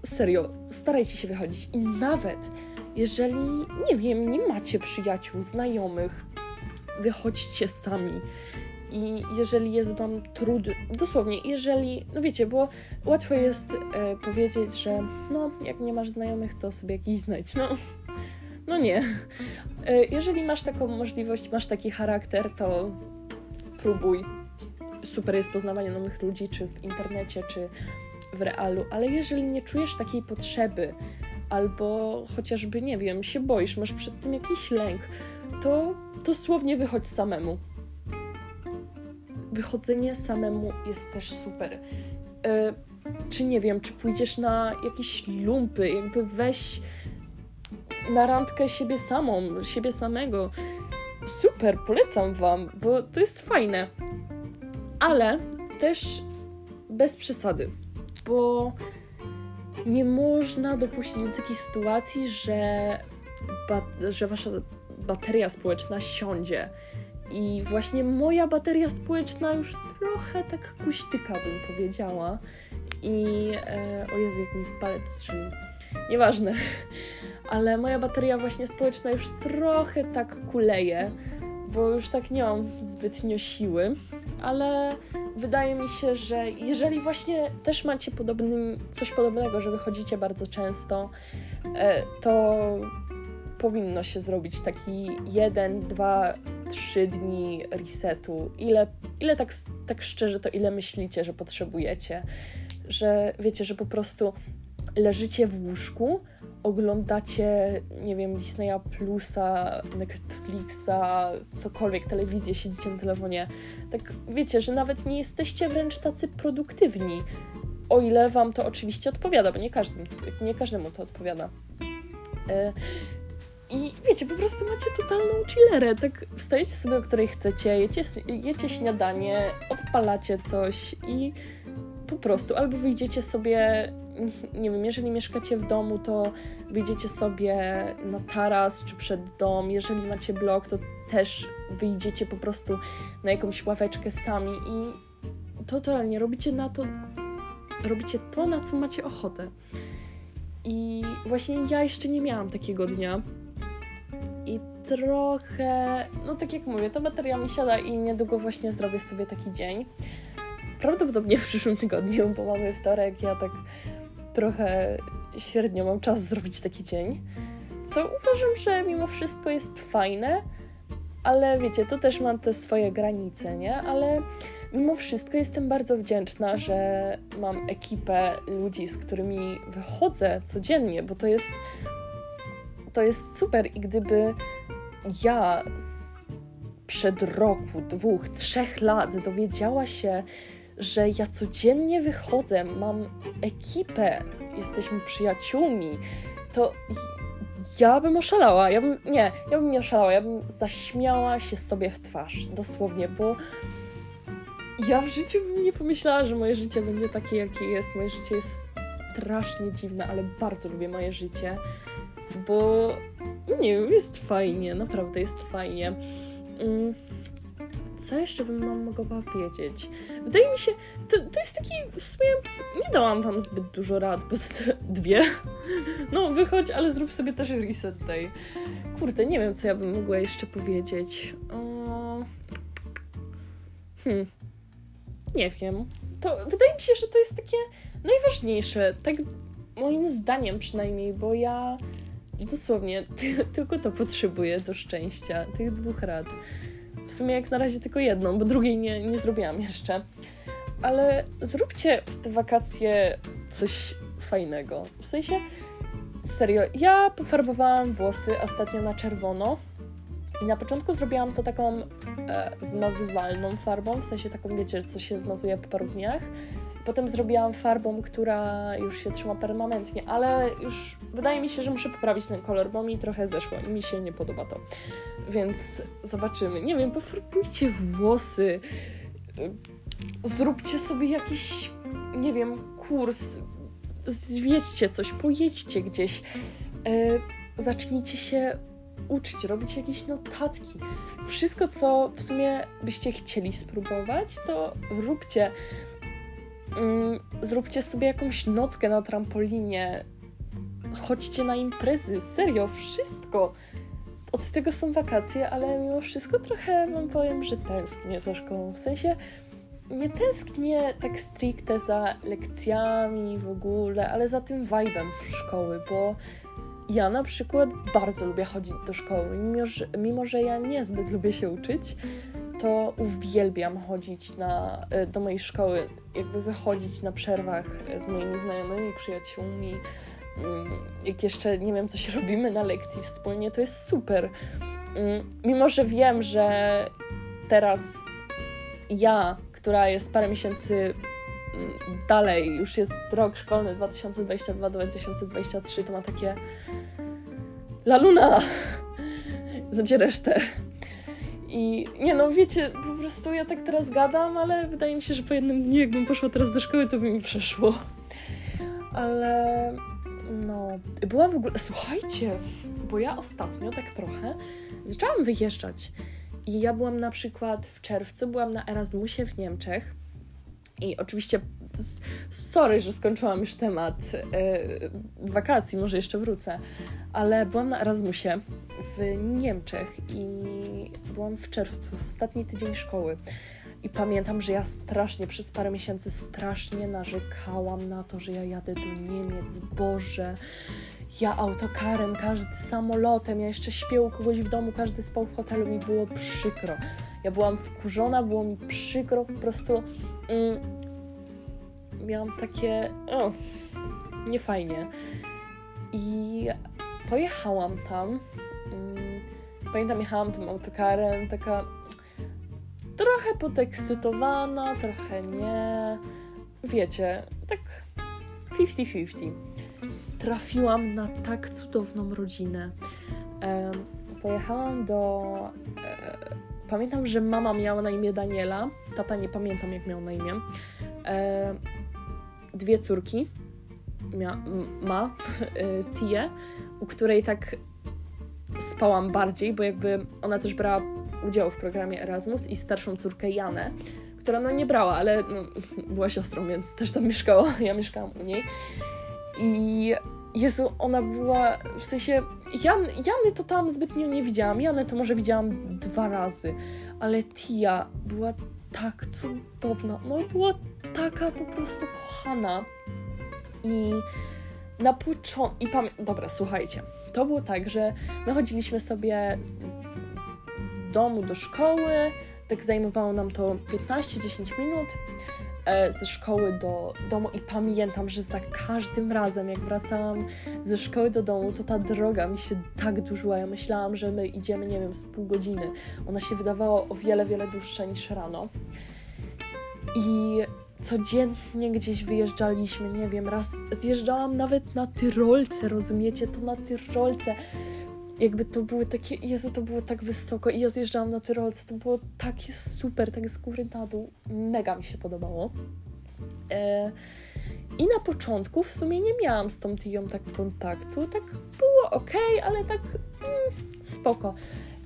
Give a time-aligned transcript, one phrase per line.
[0.05, 2.37] serio, starajcie się wychodzić i nawet
[2.95, 6.25] jeżeli, nie wiem, nie macie przyjaciół, znajomych,
[7.01, 8.11] wychodźcie sami.
[8.91, 12.69] I jeżeli jest Wam trudno, dosłownie, jeżeli, no wiecie, bo
[13.05, 17.55] łatwo jest e, powiedzieć, że no, jak nie masz znajomych, to sobie jakiś znajdź.
[17.55, 17.67] No,
[18.67, 19.03] no nie.
[19.85, 22.91] E, jeżeli masz taką możliwość, masz taki charakter, to
[23.77, 24.25] próbuj.
[25.03, 27.69] Super jest poznawanie nowych ludzi, czy w internecie, czy
[28.41, 30.93] realu, ale jeżeli nie czujesz takiej potrzeby,
[31.49, 35.01] albo chociażby, nie wiem, się boisz, masz przed tym jakiś lęk,
[35.63, 35.95] to
[36.25, 37.57] dosłownie wychodź samemu.
[39.51, 41.79] Wychodzenie samemu jest też super.
[42.45, 42.73] E,
[43.29, 46.81] czy nie wiem, czy pójdziesz na jakieś lumpy, jakby weź
[48.13, 50.51] na randkę siebie samą, siebie samego.
[51.41, 53.87] Super, polecam Wam, bo to jest fajne.
[54.99, 55.39] Ale
[55.79, 56.23] też
[56.89, 57.69] bez przesady,
[58.25, 58.71] bo
[59.85, 62.99] nie można dopuścić do takiej sytuacji, że,
[64.09, 64.49] że wasza
[64.97, 66.69] bateria społeczna siądzie.
[67.31, 72.37] I właśnie moja bateria społeczna już trochę tak kuśtyka, bym powiedziała.
[73.03, 75.51] I e, o Jezu, jak mi palec strzelił.
[76.09, 76.53] Nieważne.
[77.49, 81.11] Ale moja bateria właśnie społeczna już trochę tak kuleje,
[81.67, 83.95] bo już tak nie mam zbytnio siły.
[84.41, 84.95] Ale
[85.37, 91.09] wydaje mi się, że jeżeli właśnie też macie podobny, coś podobnego, że wychodzicie bardzo często,
[91.75, 92.55] e, to
[93.57, 96.33] powinno się zrobić taki jeden, dwa,
[96.69, 98.51] trzy dni resetu.
[98.57, 98.87] Ile,
[99.19, 99.53] ile tak,
[99.87, 102.23] tak szczerze to ile myślicie, że potrzebujecie?
[102.89, 104.33] Że wiecie, że po prostu
[104.95, 106.19] leżycie w łóżku,
[106.63, 110.99] oglądacie, nie wiem, Disneya Plusa, Netflixa,
[111.59, 113.47] cokolwiek, telewizję, siedzicie na telefonie.
[113.91, 117.21] Tak wiecie, że nawet nie jesteście wręcz tacy produktywni.
[117.89, 120.03] O ile wam to oczywiście odpowiada, bo nie, każdym,
[120.41, 121.49] nie każdemu to odpowiada.
[122.49, 122.73] E,
[123.69, 125.95] I wiecie, po prostu macie totalną chillerę.
[125.95, 131.33] Tak wstajecie sobie, o której chcecie, jecie, jecie śniadanie, odpalacie coś i
[132.07, 133.91] po prostu albo wyjdziecie sobie
[134.53, 136.23] nie wiem, jeżeli mieszkacie w domu, to
[136.69, 139.71] wyjdziecie sobie na taras czy przed dom.
[139.71, 140.77] Jeżeli macie blok, to
[141.11, 142.77] też wyjdziecie po prostu
[143.23, 144.93] na jakąś ławeczkę sami i
[145.67, 146.83] totalnie robicie na to,
[147.83, 149.47] robicie to, na co macie ochotę.
[150.65, 153.21] I właśnie ja jeszcze nie miałam takiego dnia.
[154.45, 159.25] I trochę, no tak jak mówię, ta bateria mi siada i niedługo właśnie zrobię sobie
[159.25, 159.85] taki dzień.
[160.81, 163.51] Prawdopodobnie w przyszłym tygodniu, bo mamy wtorek, ja tak
[164.33, 164.97] trochę
[165.37, 167.21] średnio mam czas zrobić taki dzień.
[167.93, 170.41] Co uważam, że mimo wszystko jest fajne,
[171.23, 173.75] ale wiecie, to też mam te swoje granice, nie?
[173.75, 174.21] Ale
[174.73, 181.27] mimo wszystko jestem bardzo wdzięczna, że mam ekipę ludzi, z którymi wychodzę codziennie, bo to
[181.27, 181.45] jest
[182.93, 184.33] to jest super i gdyby
[185.23, 185.63] ja
[186.87, 190.23] przed roku, dwóch, trzech lat dowiedziała się,
[190.81, 193.09] że ja codziennie wychodzę, mam
[193.41, 194.23] ekipę,
[194.57, 195.97] jesteśmy przyjaciółmi,
[196.53, 196.73] to
[197.79, 198.69] ja bym oszalała.
[198.69, 203.07] Ja bym, nie, ja bym nie oszalała, ja bym zaśmiała się sobie w twarz, dosłownie,
[203.07, 203.35] bo
[204.87, 207.95] ja w życiu bym nie pomyślała, że moje życie będzie takie, jakie jest.
[207.95, 208.65] Moje życie jest
[209.13, 211.57] strasznie dziwne, ale bardzo lubię moje życie,
[212.47, 212.89] bo
[213.59, 215.93] nie wiem, jest fajnie, naprawdę jest fajnie.
[216.59, 216.93] Mm
[218.01, 219.89] co jeszcze bym wam mogła powiedzieć?
[220.23, 220.71] Wydaje mi się,
[221.09, 222.29] to, to jest taki, w sumie
[222.75, 225.23] nie dałam wam zbyt dużo rad, bo to dwie.
[226.11, 228.31] No wychodź, ale zrób sobie też reset day.
[228.99, 231.35] Kurde, nie wiem, co ja bym mogła jeszcze powiedzieć.
[234.03, 234.25] Hmm.
[235.35, 235.85] Nie wiem.
[236.21, 237.57] To wydaje mi się, że to jest takie
[238.03, 239.15] najważniejsze, tak
[239.75, 241.77] moim zdaniem przynajmniej, bo ja
[242.51, 243.05] dosłownie
[243.55, 246.25] tylko to potrzebuję do szczęścia, tych dwóch rad.
[247.11, 250.01] W sumie jak na razie tylko jedną, bo drugiej nie, nie zrobiłam jeszcze.
[250.81, 253.17] Ale zróbcie w te wakacje
[253.51, 254.83] coś fajnego.
[254.99, 255.39] W sensie,
[256.39, 259.57] serio, ja pofarbowałam włosy ostatnio na czerwono.
[260.43, 261.81] I na początku zrobiłam to taką
[262.27, 266.21] e, zmazywalną farbą, w sensie taką, wiecie, co się zmazuje po paru dniach.
[266.85, 271.89] Potem zrobiłam farbą, która już się trzyma permanentnie, ale już wydaje mi się, że muszę
[271.89, 274.59] poprawić ten kolor, bo mi trochę zeszło i mi się nie podoba to.
[275.29, 275.57] Więc
[276.03, 276.61] zobaczymy.
[276.61, 278.59] Nie wiem, pofarbujcie włosy,
[280.23, 281.71] zróbcie sobie jakiś,
[282.15, 283.37] nie wiem, kurs,
[284.07, 286.21] zwiedźcie coś, pojedźcie gdzieś,
[286.85, 288.57] yy, zacznijcie się
[289.07, 290.79] uczyć, robić jakieś notatki.
[291.27, 295.51] Wszystko, co w sumie byście chcieli spróbować, to róbcie.
[296.77, 300.03] Mm, zróbcie sobie jakąś nockę na trampolinie.
[301.01, 303.53] Chodźcie na imprezy, serio, wszystko.
[304.31, 308.71] Od tego są wakacje, ale mimo wszystko trochę wam powiem, że tęsknię za szkołą.
[308.73, 309.15] W sensie
[309.91, 316.15] nie tęsknię tak stricte za lekcjami w ogóle, ale za tym vibe'em szkoły, bo
[316.89, 321.33] ja na przykład bardzo lubię chodzić do szkoły, mimo że, mimo że ja niezbyt lubię
[321.33, 321.95] się uczyć,
[322.61, 327.65] to uwielbiam chodzić na, e, do mojej szkoły, jakby wychodzić na przerwach
[328.05, 329.75] z moimi znajomymi, przyjaciółmi.
[330.37, 330.69] Mm,
[331.05, 334.29] jak jeszcze, nie wiem, coś robimy na lekcji wspólnie, to jest super.
[334.95, 336.85] Mm, mimo, że wiem, że
[337.49, 337.93] teraz
[338.89, 340.93] ja, która jest parę miesięcy
[341.53, 341.71] mm,
[342.07, 346.35] dalej, już jest rok szkolny 2022-2023, to ma takie
[347.85, 348.39] La Luna!
[349.73, 350.41] Znacie resztę.
[351.51, 355.23] I nie no, wiecie, po prostu ja tak teraz gadam, ale wydaje mi się, że
[355.23, 357.79] po jednym dniu, jakbym poszła teraz do szkoły, to by mi przeszło.
[358.93, 359.73] Ale
[360.31, 361.59] no, była w ogóle.
[361.59, 362.39] Słuchajcie,
[362.89, 364.35] bo ja ostatnio tak trochę
[364.85, 365.91] zaczęłam wyjeżdżać.
[366.47, 369.95] I ja byłam na przykład w czerwcu, byłam na Erasmusie w Niemczech.
[370.81, 371.39] I oczywiście,
[372.29, 376.59] sorry, że skończyłam już temat yy, wakacji, może jeszcze wrócę,
[377.13, 378.39] ale byłam na Erasmusie
[378.97, 380.25] w Niemczech i
[381.13, 383.17] byłam w czerwcu, w ostatni tydzień szkoły.
[383.83, 388.73] I pamiętam, że ja strasznie, przez parę miesięcy strasznie narzekałam na to, że ja jadę
[388.73, 390.37] do Niemiec, Boże,
[391.21, 395.67] ja autokarem, każdy samolotem, ja jeszcze śpię u kogoś w domu, każdy spał w hotelu,
[395.67, 396.73] mi było przykro.
[397.23, 399.83] Ja byłam wkurzona, było mi przykro, po prostu
[400.27, 400.59] mm,
[402.05, 403.31] miałam takie, o,
[404.27, 404.87] niefajnie.
[405.93, 406.47] I
[407.09, 408.19] pojechałam tam.
[408.71, 409.21] Mm,
[409.73, 411.65] pamiętam, jechałam tym autokarem, taka
[412.97, 415.97] trochę podekscytowana, trochę nie.
[416.63, 417.59] Wiecie, tak
[418.59, 419.31] 50-50.
[420.19, 422.71] Trafiłam na tak cudowną rodzinę.
[423.41, 423.71] E,
[424.21, 425.23] pojechałam do.
[425.85, 426.17] E,
[426.69, 430.33] pamiętam, że mama miała na imię Daniela, tata nie pamiętam jak miał na imię.
[431.05, 431.55] E,
[432.53, 433.27] dwie córki
[434.13, 434.37] mia,
[434.81, 435.05] ma,
[435.41, 436.29] y, Tię,
[436.79, 437.55] u której tak
[438.81, 440.81] spałam bardziej, bo jakby ona też brała
[441.27, 443.71] udział w programie Erasmus i starszą córkę Janę,
[444.19, 445.43] która no nie brała, ale no,
[445.87, 447.53] była siostrą, więc też tam mieszkała.
[447.59, 448.43] Ja mieszkałam u niej.
[449.39, 449.93] I
[450.35, 452.21] Jezu, ona była, w sensie,
[452.63, 456.53] Jan, Jany to tam zbytnio nie widziałam, Janę to może widziałam dwa razy,
[456.99, 458.33] ale Tia była
[458.71, 460.53] tak cudowna, no była
[460.95, 462.65] taka po prostu kochana.
[463.63, 463.91] I
[464.79, 465.55] na początku.
[465.59, 466.05] I pamiętam.
[466.05, 466.81] Dobra, słuchajcie.
[467.13, 467.93] To było tak, że
[468.27, 469.47] my chodziliśmy sobie z,
[470.71, 472.11] z domu do szkoły.
[472.47, 473.55] Tak zajmowało nam to
[473.89, 474.87] 15-10 minut
[475.65, 480.27] e, ze szkoły do domu i pamiętam, że za każdym razem, jak wracałam
[480.65, 483.37] ze szkoły do domu, to ta droga mi się tak dłużyła.
[483.37, 485.71] Ja myślałam, że my idziemy, nie wiem, z pół godziny.
[486.07, 488.47] Ona się wydawała o wiele, wiele dłuższa niż rano.
[489.95, 490.37] I
[490.81, 493.47] codziennie gdzieś wyjeżdżaliśmy, nie wiem, raz
[493.81, 497.35] zjeżdżałam nawet na Tyrolce, rozumiecie, to na Tyrolce.
[498.19, 501.75] Jakby to były takie, Jezu, to było tak wysoko i ja zjeżdżałam na Tyrolce, to
[501.75, 505.51] było takie super, tak z góry na dół, mega mi się podobało.
[506.51, 506.91] E,
[507.77, 511.23] I na początku w sumie nie miałam z tą Tiją tak kontaktu, tak
[511.59, 512.11] było ok,
[512.43, 514.33] ale tak mm, spoko.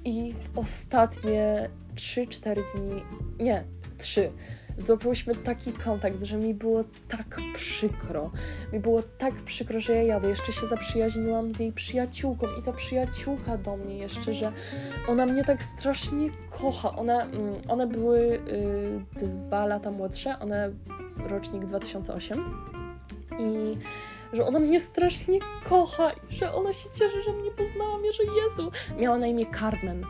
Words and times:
I 0.05 0.34
w 0.34 0.58
ostatnie 0.58 1.69
3-4 1.95 2.55
dni, 2.75 3.01
nie, 3.39 3.63
3, 3.97 4.31
złapałyśmy 4.78 5.36
taki 5.36 5.74
kontakt, 5.74 6.24
że 6.24 6.38
mi 6.38 6.54
było 6.54 6.84
tak 7.08 7.40
przykro. 7.56 8.32
Mi 8.74 8.80
było 8.80 9.04
tak 9.04 9.34
przykro, 9.34 9.80
że 9.80 9.96
ja 9.96 10.04
jadę. 10.04 10.30
Jeszcze 10.30 10.54
się 10.54 10.68
zaprzyjaźniłam 10.68 11.54
z 11.54 11.60
jej 11.60 11.72
przyjaciółką 11.72 12.48
i 12.60 12.64
ta 12.64 12.74
przyjaciółka 12.74 13.58
do 13.58 13.78
mnie 13.78 13.98
jeszcze, 13.98 14.34
że 14.34 14.52
ona 15.08 15.26
mnie 15.26 15.44
tak 15.44 15.64
strasznie 15.64 16.30
kocha. 16.50 16.96
One, 16.96 17.24
mm, 17.24 17.56
one 17.68 17.88
były 17.88 18.20
y, 18.20 19.28
dwa 19.48 19.66
lata 19.66 19.92
młodsze, 19.92 20.40
one 20.40 20.72
rocznik 21.30 21.66
2008 21.66 22.66
i 23.40 23.78
że 24.34 24.46
ona 24.46 24.60
mnie 24.60 24.80
strasznie 24.80 25.40
kocha 25.70 26.12
i 26.12 26.36
że 26.36 26.54
ona 26.54 26.74
się 26.74 26.90
cieszy, 26.90 27.24
że 27.24 27.34
mnie 27.34 27.52
poznała, 27.52 27.98
że 28.14 28.24
Jezu. 28.24 28.72
Miała 29.00 29.18
na 29.18 29.28
imię 29.28 29.46
Carmen. 29.60 30.06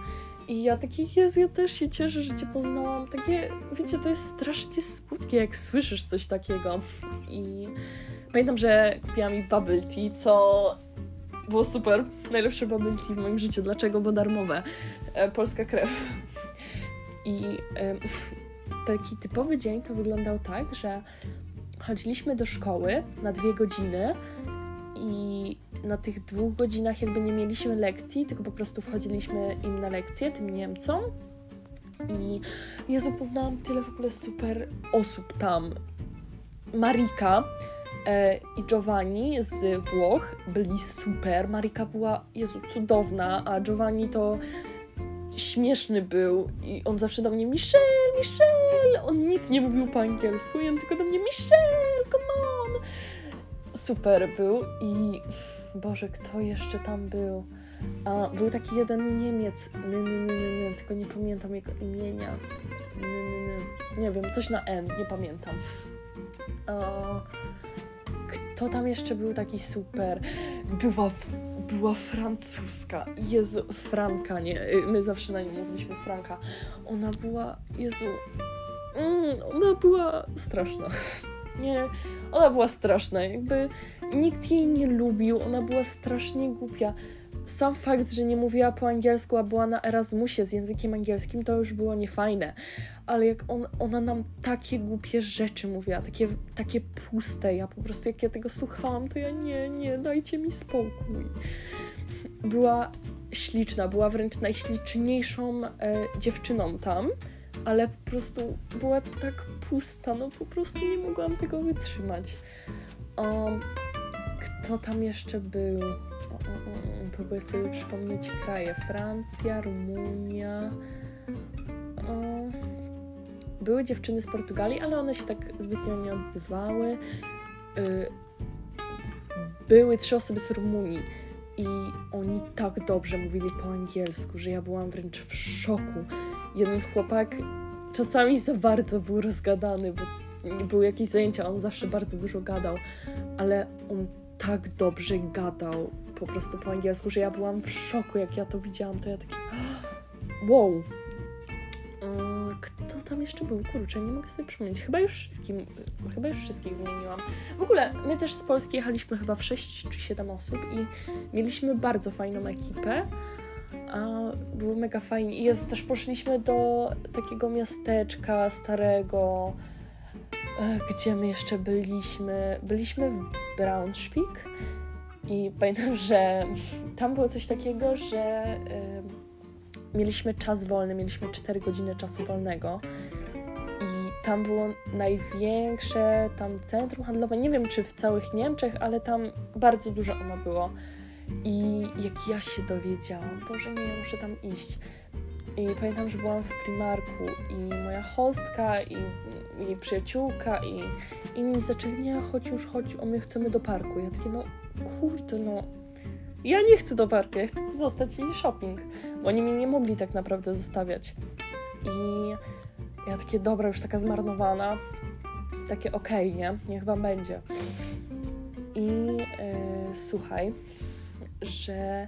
I 0.47 0.63
ja 0.63 0.77
takie, 0.77 1.03
Jezu, 1.15 1.39
ja 1.39 1.47
też 1.47 1.71
się 1.71 1.89
cieszę, 1.89 2.23
że 2.23 2.35
Cię 2.35 2.45
poznałam. 2.53 3.07
Takie, 3.07 3.49
wiecie, 3.73 3.99
to 3.99 4.09
jest 4.09 4.35
strasznie 4.35 4.83
smutne, 4.83 5.37
jak 5.37 5.55
słyszysz 5.55 6.03
coś 6.03 6.27
takiego. 6.27 6.79
I 7.29 7.67
pamiętam, 8.31 8.57
że 8.57 8.99
kupiłam 9.07 9.33
mi 9.33 9.43
bubble 9.43 9.81
tea, 9.81 10.09
co 10.23 10.77
było 11.49 11.63
super. 11.63 12.05
Najlepsze 12.31 12.67
bubble 12.67 12.91
tea 12.91 13.15
w 13.15 13.17
moim 13.17 13.39
życiu. 13.39 13.61
Dlaczego? 13.61 14.01
Bo 14.01 14.11
darmowe. 14.11 14.63
E, 15.13 15.31
polska 15.31 15.65
krew. 15.65 15.89
I 17.25 17.43
taki 18.87 19.17
typowy 19.17 19.57
dzień 19.57 19.81
to 19.81 19.93
wyglądał 19.93 20.39
tak, 20.39 20.75
że 20.75 21.01
chodziliśmy 21.79 22.35
do 22.35 22.45
szkoły 22.45 23.03
na 23.23 23.31
dwie 23.31 23.53
godziny 23.53 24.15
i 24.95 25.57
na 25.83 25.97
tych 25.97 26.25
dwóch 26.25 26.55
godzinach 26.55 27.01
jakby 27.01 27.21
nie 27.21 27.31
mieliśmy 27.31 27.75
lekcji, 27.75 28.25
tylko 28.25 28.43
po 28.43 28.51
prostu 28.51 28.81
wchodziliśmy 28.81 29.57
im 29.63 29.81
na 29.81 29.89
lekcję, 29.89 30.31
tym 30.31 30.49
Niemcom. 30.49 31.01
I 32.19 32.41
Jezu, 32.89 33.11
poznałam 33.11 33.57
tyle 33.57 33.81
w 33.81 33.89
ogóle 33.89 34.09
super 34.09 34.67
osób 34.91 35.37
tam. 35.37 35.73
Marika 36.73 37.43
e, 38.07 38.37
i 38.57 38.63
Giovanni 38.67 39.37
z 39.41 39.89
Włoch 39.89 40.35
byli 40.47 40.79
super. 40.79 41.49
Marika 41.49 41.85
była, 41.85 42.25
Jezu, 42.35 42.61
cudowna, 42.73 43.45
a 43.45 43.61
Giovanni 43.61 44.09
to 44.09 44.37
śmieszny 45.35 46.01
był 46.01 46.49
i 46.63 46.81
on 46.85 46.97
zawsze 46.97 47.21
do 47.21 47.29
mnie 47.29 47.45
Michelle, 47.45 48.17
Michelle! 48.17 49.03
On 49.05 49.27
nic 49.27 49.49
nie 49.49 49.61
mówił 49.61 49.87
po 49.87 50.01
angielsku 50.01 50.59
i 50.59 50.69
on 50.69 50.77
tylko 50.77 50.95
do 50.95 51.03
mnie 51.03 51.19
Michelle! 51.19 51.94
Super 53.85 54.29
był 54.37 54.61
i 54.81 55.21
Boże, 55.75 56.09
kto 56.09 56.39
jeszcze 56.39 56.79
tam 56.79 57.09
był? 57.09 57.45
A, 58.05 58.29
był 58.29 58.51
taki 58.51 58.75
jeden 58.75 59.21
Niemiec, 59.21 59.55
nie, 59.89 59.97
nie, 59.97 60.25
nie, 60.25 60.69
nie, 60.69 60.75
tylko 60.75 60.93
nie 60.93 61.05
pamiętam 61.05 61.55
jego 61.55 61.71
imienia. 61.81 62.33
Nie, 63.01 63.07
nie, 63.07 63.47
nie, 63.47 63.57
nie 63.97 64.11
wiem, 64.11 64.33
coś 64.33 64.49
na 64.49 64.63
N, 64.63 64.87
nie 64.99 65.05
pamiętam. 65.09 65.55
A, 66.67 66.81
kto 68.27 68.69
tam 68.69 68.87
jeszcze 68.87 69.15
był 69.15 69.33
taki 69.33 69.59
super? 69.59 70.19
Była, 70.81 71.11
była 71.69 71.93
francuska. 71.93 73.05
Jezu, 73.17 73.73
Franka, 73.73 74.39
nie. 74.39 74.61
My 74.87 75.03
zawsze 75.03 75.33
na 75.33 75.41
nią 75.41 75.51
mówiliśmy 75.51 75.95
Franka. 75.95 76.37
Ona 76.85 77.11
była, 77.21 77.57
Jezu, 77.77 78.05
mm, 78.95 79.35
ona 79.53 79.75
była 79.75 80.25
straszna. 80.37 80.89
Nie, 81.61 81.83
ona 82.31 82.49
była 82.49 82.67
straszna. 82.67 83.23
Jakby 83.23 83.69
nikt 84.13 84.51
jej 84.51 84.67
nie 84.67 84.87
lubił. 84.87 85.41
Ona 85.41 85.61
była 85.61 85.83
strasznie 85.83 86.49
głupia. 86.49 86.93
Sam 87.45 87.75
fakt, 87.75 88.11
że 88.11 88.23
nie 88.23 88.37
mówiła 88.37 88.71
po 88.71 88.87
angielsku, 88.87 89.37
a 89.37 89.43
była 89.43 89.67
na 89.67 89.81
Erasmusie 89.81 90.45
z 90.45 90.51
językiem 90.51 90.93
angielskim, 90.93 91.43
to 91.43 91.57
już 91.57 91.73
było 91.73 91.95
niefajne 91.95 92.53
ale 93.05 93.25
jak 93.25 93.43
on, 93.47 93.67
ona 93.79 94.01
nam 94.01 94.23
takie 94.41 94.79
głupie 94.79 95.21
rzeczy 95.21 95.67
mówiła, 95.67 96.01
takie, 96.01 96.27
takie 96.55 96.81
puste, 96.81 97.55
ja 97.55 97.67
po 97.67 97.81
prostu 97.81 98.09
jak 98.09 98.23
ja 98.23 98.29
tego 98.29 98.49
słuchałam, 98.49 99.07
to 99.07 99.19
ja 99.19 99.31
nie, 99.31 99.69
nie, 99.69 99.97
dajcie 99.97 100.37
mi 100.37 100.51
spokój. 100.51 101.25
Była 102.43 102.91
śliczna, 103.31 103.87
była 103.87 104.09
wręcz 104.09 104.41
najśliczniejszą 104.41 105.65
e, 105.65 105.69
dziewczyną 106.19 106.77
tam, 106.77 107.09
ale 107.65 107.87
po 107.87 108.11
prostu 108.11 108.57
była 108.79 109.01
tak 109.01 109.33
pusta, 109.69 110.15
no 110.15 110.29
po 110.39 110.45
prostu 110.45 110.79
nie 110.79 110.97
mogłam 110.97 111.37
tego 111.37 111.61
wytrzymać. 111.61 112.37
Um, 113.17 113.59
kto 114.39 114.77
tam 114.77 115.03
jeszcze 115.03 115.39
był? 115.39 115.79
O, 115.81 116.33
o, 116.33 116.35
o, 116.35 117.09
próbuję 117.15 117.41
sobie 117.41 117.69
przypomnieć 117.69 118.31
kraje. 118.45 118.75
Francja, 118.87 119.61
Rumunia. 119.61 120.71
O, 122.07 122.35
były 123.61 123.83
dziewczyny 123.83 124.21
z 124.21 124.25
Portugalii, 124.25 124.79
ale 124.79 124.99
one 124.99 125.15
się 125.15 125.23
tak 125.23 125.37
zbytnio 125.59 125.95
nie 125.95 126.13
odzywały. 126.13 126.97
Y, 127.77 128.09
były 129.67 129.97
trzy 129.97 130.15
osoby 130.15 130.39
z 130.39 130.51
Rumunii 130.51 130.99
i 131.57 131.65
oni 132.11 132.41
tak 132.55 132.85
dobrze 132.85 133.17
mówili 133.17 133.49
po 133.63 133.69
angielsku, 133.73 134.39
że 134.39 134.49
ja 134.49 134.61
byłam 134.61 134.89
wręcz 134.89 135.21
w 135.21 135.35
szoku. 135.35 136.05
Jeden 136.55 136.81
chłopak 136.81 137.35
czasami 137.93 138.39
za 138.39 138.53
bardzo 138.53 138.99
był 138.99 139.21
rozgadany, 139.21 139.93
bo 139.93 140.03
były 140.63 140.85
jakieś 140.85 141.09
zajęcia, 141.09 141.47
on 141.47 141.61
zawsze 141.61 141.87
bardzo 141.87 142.17
dużo 142.17 142.41
gadał, 142.41 142.75
ale 143.37 143.67
on 143.91 144.07
tak 144.37 144.69
dobrze 144.69 145.19
gadał 145.19 145.89
po 146.19 146.27
prostu 146.27 146.57
po 146.57 146.71
angielsku, 146.71 147.09
że 147.09 147.19
ja 147.19 147.31
byłam 147.31 147.61
w 147.61 147.69
szoku, 147.69 148.17
jak 148.17 148.37
ja 148.37 148.45
to 148.45 148.59
widziałam, 148.59 148.99
to 148.99 149.09
ja 149.09 149.17
taki 149.17 149.35
wow, 150.49 150.83
kto 152.61 153.01
tam 153.09 153.21
jeszcze 153.21 153.45
był? 153.45 153.61
Kurczę, 153.71 153.99
nie 153.99 154.11
mogę 154.11 154.29
sobie 154.29 154.47
przypomnieć. 154.47 154.81
Chyba 154.81 154.99
już 154.99 155.11
wszystkim, 155.13 155.65
chyba 156.15 156.27
już 156.27 156.37
wszystkich 156.37 156.77
wymieniłam. 156.77 157.19
W 157.57 157.61
ogóle, 157.61 157.93
my 158.07 158.17
też 158.17 158.33
z 158.33 158.43
Polski 158.43 158.77
jechaliśmy 158.77 159.17
chyba 159.17 159.35
w 159.35 159.43
6 159.43 159.89
czy 159.89 159.99
7 159.99 160.29
osób 160.29 160.59
i 160.73 160.85
mieliśmy 161.35 161.75
bardzo 161.75 162.11
fajną 162.11 162.47
ekipę. 162.47 163.07
A 163.95 164.31
było 164.55 164.75
mega 164.75 164.99
fajnie. 164.99 165.35
I 165.35 165.43
jest, 165.43 165.67
też 165.67 165.81
poszliśmy 165.81 166.39
do 166.39 166.89
takiego 167.13 167.49
miasteczka 167.49 168.49
starego, 168.49 169.53
e, 170.59 170.79
gdzie 170.93 171.15
my 171.15 171.27
jeszcze 171.27 171.57
byliśmy. 171.57 172.59
Byliśmy 172.63 173.11
w 173.11 173.57
Braunschweig 173.57 174.45
i 175.29 175.51
pamiętam, 175.59 175.95
że 176.07 176.43
tam 176.95 177.13
było 177.13 177.29
coś 177.29 177.47
takiego, 177.47 177.97
że 177.97 178.43
mieliśmy 179.93 180.33
czas 180.33 180.63
wolny, 180.63 180.95
mieliśmy 180.95 181.31
4 181.31 181.59
godziny 181.59 181.95
czasu 181.95 182.25
wolnego 182.25 182.79
i 183.81 184.25
tam 184.25 184.43
było 184.43 184.67
największe 184.93 186.29
tam 186.37 186.59
centrum 186.65 187.05
handlowe, 187.05 187.37
nie 187.37 187.49
wiem 187.49 187.67
czy 187.67 187.83
w 187.83 187.93
całych 187.93 188.33
Niemczech, 188.33 188.75
ale 188.79 189.01
tam 189.01 189.21
bardzo 189.55 189.91
dużo 189.91 190.13
ono 190.13 190.37
było. 190.37 190.69
I 191.43 191.81
jak 191.81 192.27
ja 192.27 192.41
się 192.41 192.63
dowiedziałam, 192.63 193.39
Boże 193.49 193.73
nie, 193.73 193.97
muszę 193.99 194.17
tam 194.17 194.35
iść. 194.43 194.79
I 195.57 195.67
pamiętam, 195.79 196.09
że 196.09 196.17
byłam 196.17 196.43
w 196.43 196.49
Primarku 196.65 197.23
i 197.49 197.83
moja 197.83 198.01
hostka 198.01 198.81
i 198.81 198.97
jej 199.59 199.77
przyjaciółka 199.77 200.63
i 200.63 200.81
inni 201.35 201.61
zaczęli, 201.61 202.01
nie, 202.01 202.21
chodź 202.31 202.47
już, 202.47 202.65
chodź, 202.65 202.95
o 202.95 203.05
my 203.05 203.19
chcemy 203.19 203.49
do 203.49 203.59
parku. 203.59 203.99
Ja 203.99 204.09
takie, 204.11 204.29
no 204.29 204.43
kurde, 204.99 205.39
no 205.39 205.63
ja 206.43 206.61
nie 206.61 206.77
chcę 206.77 206.95
do 206.95 207.07
parku, 207.07 207.39
ja 207.39 207.47
chcę 207.47 207.77
zostać 207.77 208.19
i 208.19 208.33
shopping. 208.41 208.81
Bo 209.23 209.29
oni 209.29 209.41
mnie 209.41 209.57
nie 209.57 209.67
mogli 209.67 209.95
tak 209.95 210.13
naprawdę 210.13 210.55
zostawiać. 210.55 211.15
I 211.83 212.29
ja 213.09 213.17
takie, 213.17 213.39
dobra, 213.39 213.67
już 213.67 213.81
taka 213.81 213.99
zmarnowana. 213.99 214.77
Takie 215.69 215.91
okej, 215.91 216.29
okay, 216.29 216.39
nie? 216.39 216.57
Niech 216.69 216.83
wam 216.83 217.01
będzie. 217.01 217.41
I 218.75 218.85
yy, 218.85 219.95
słuchaj, 219.95 220.53
że 221.41 222.07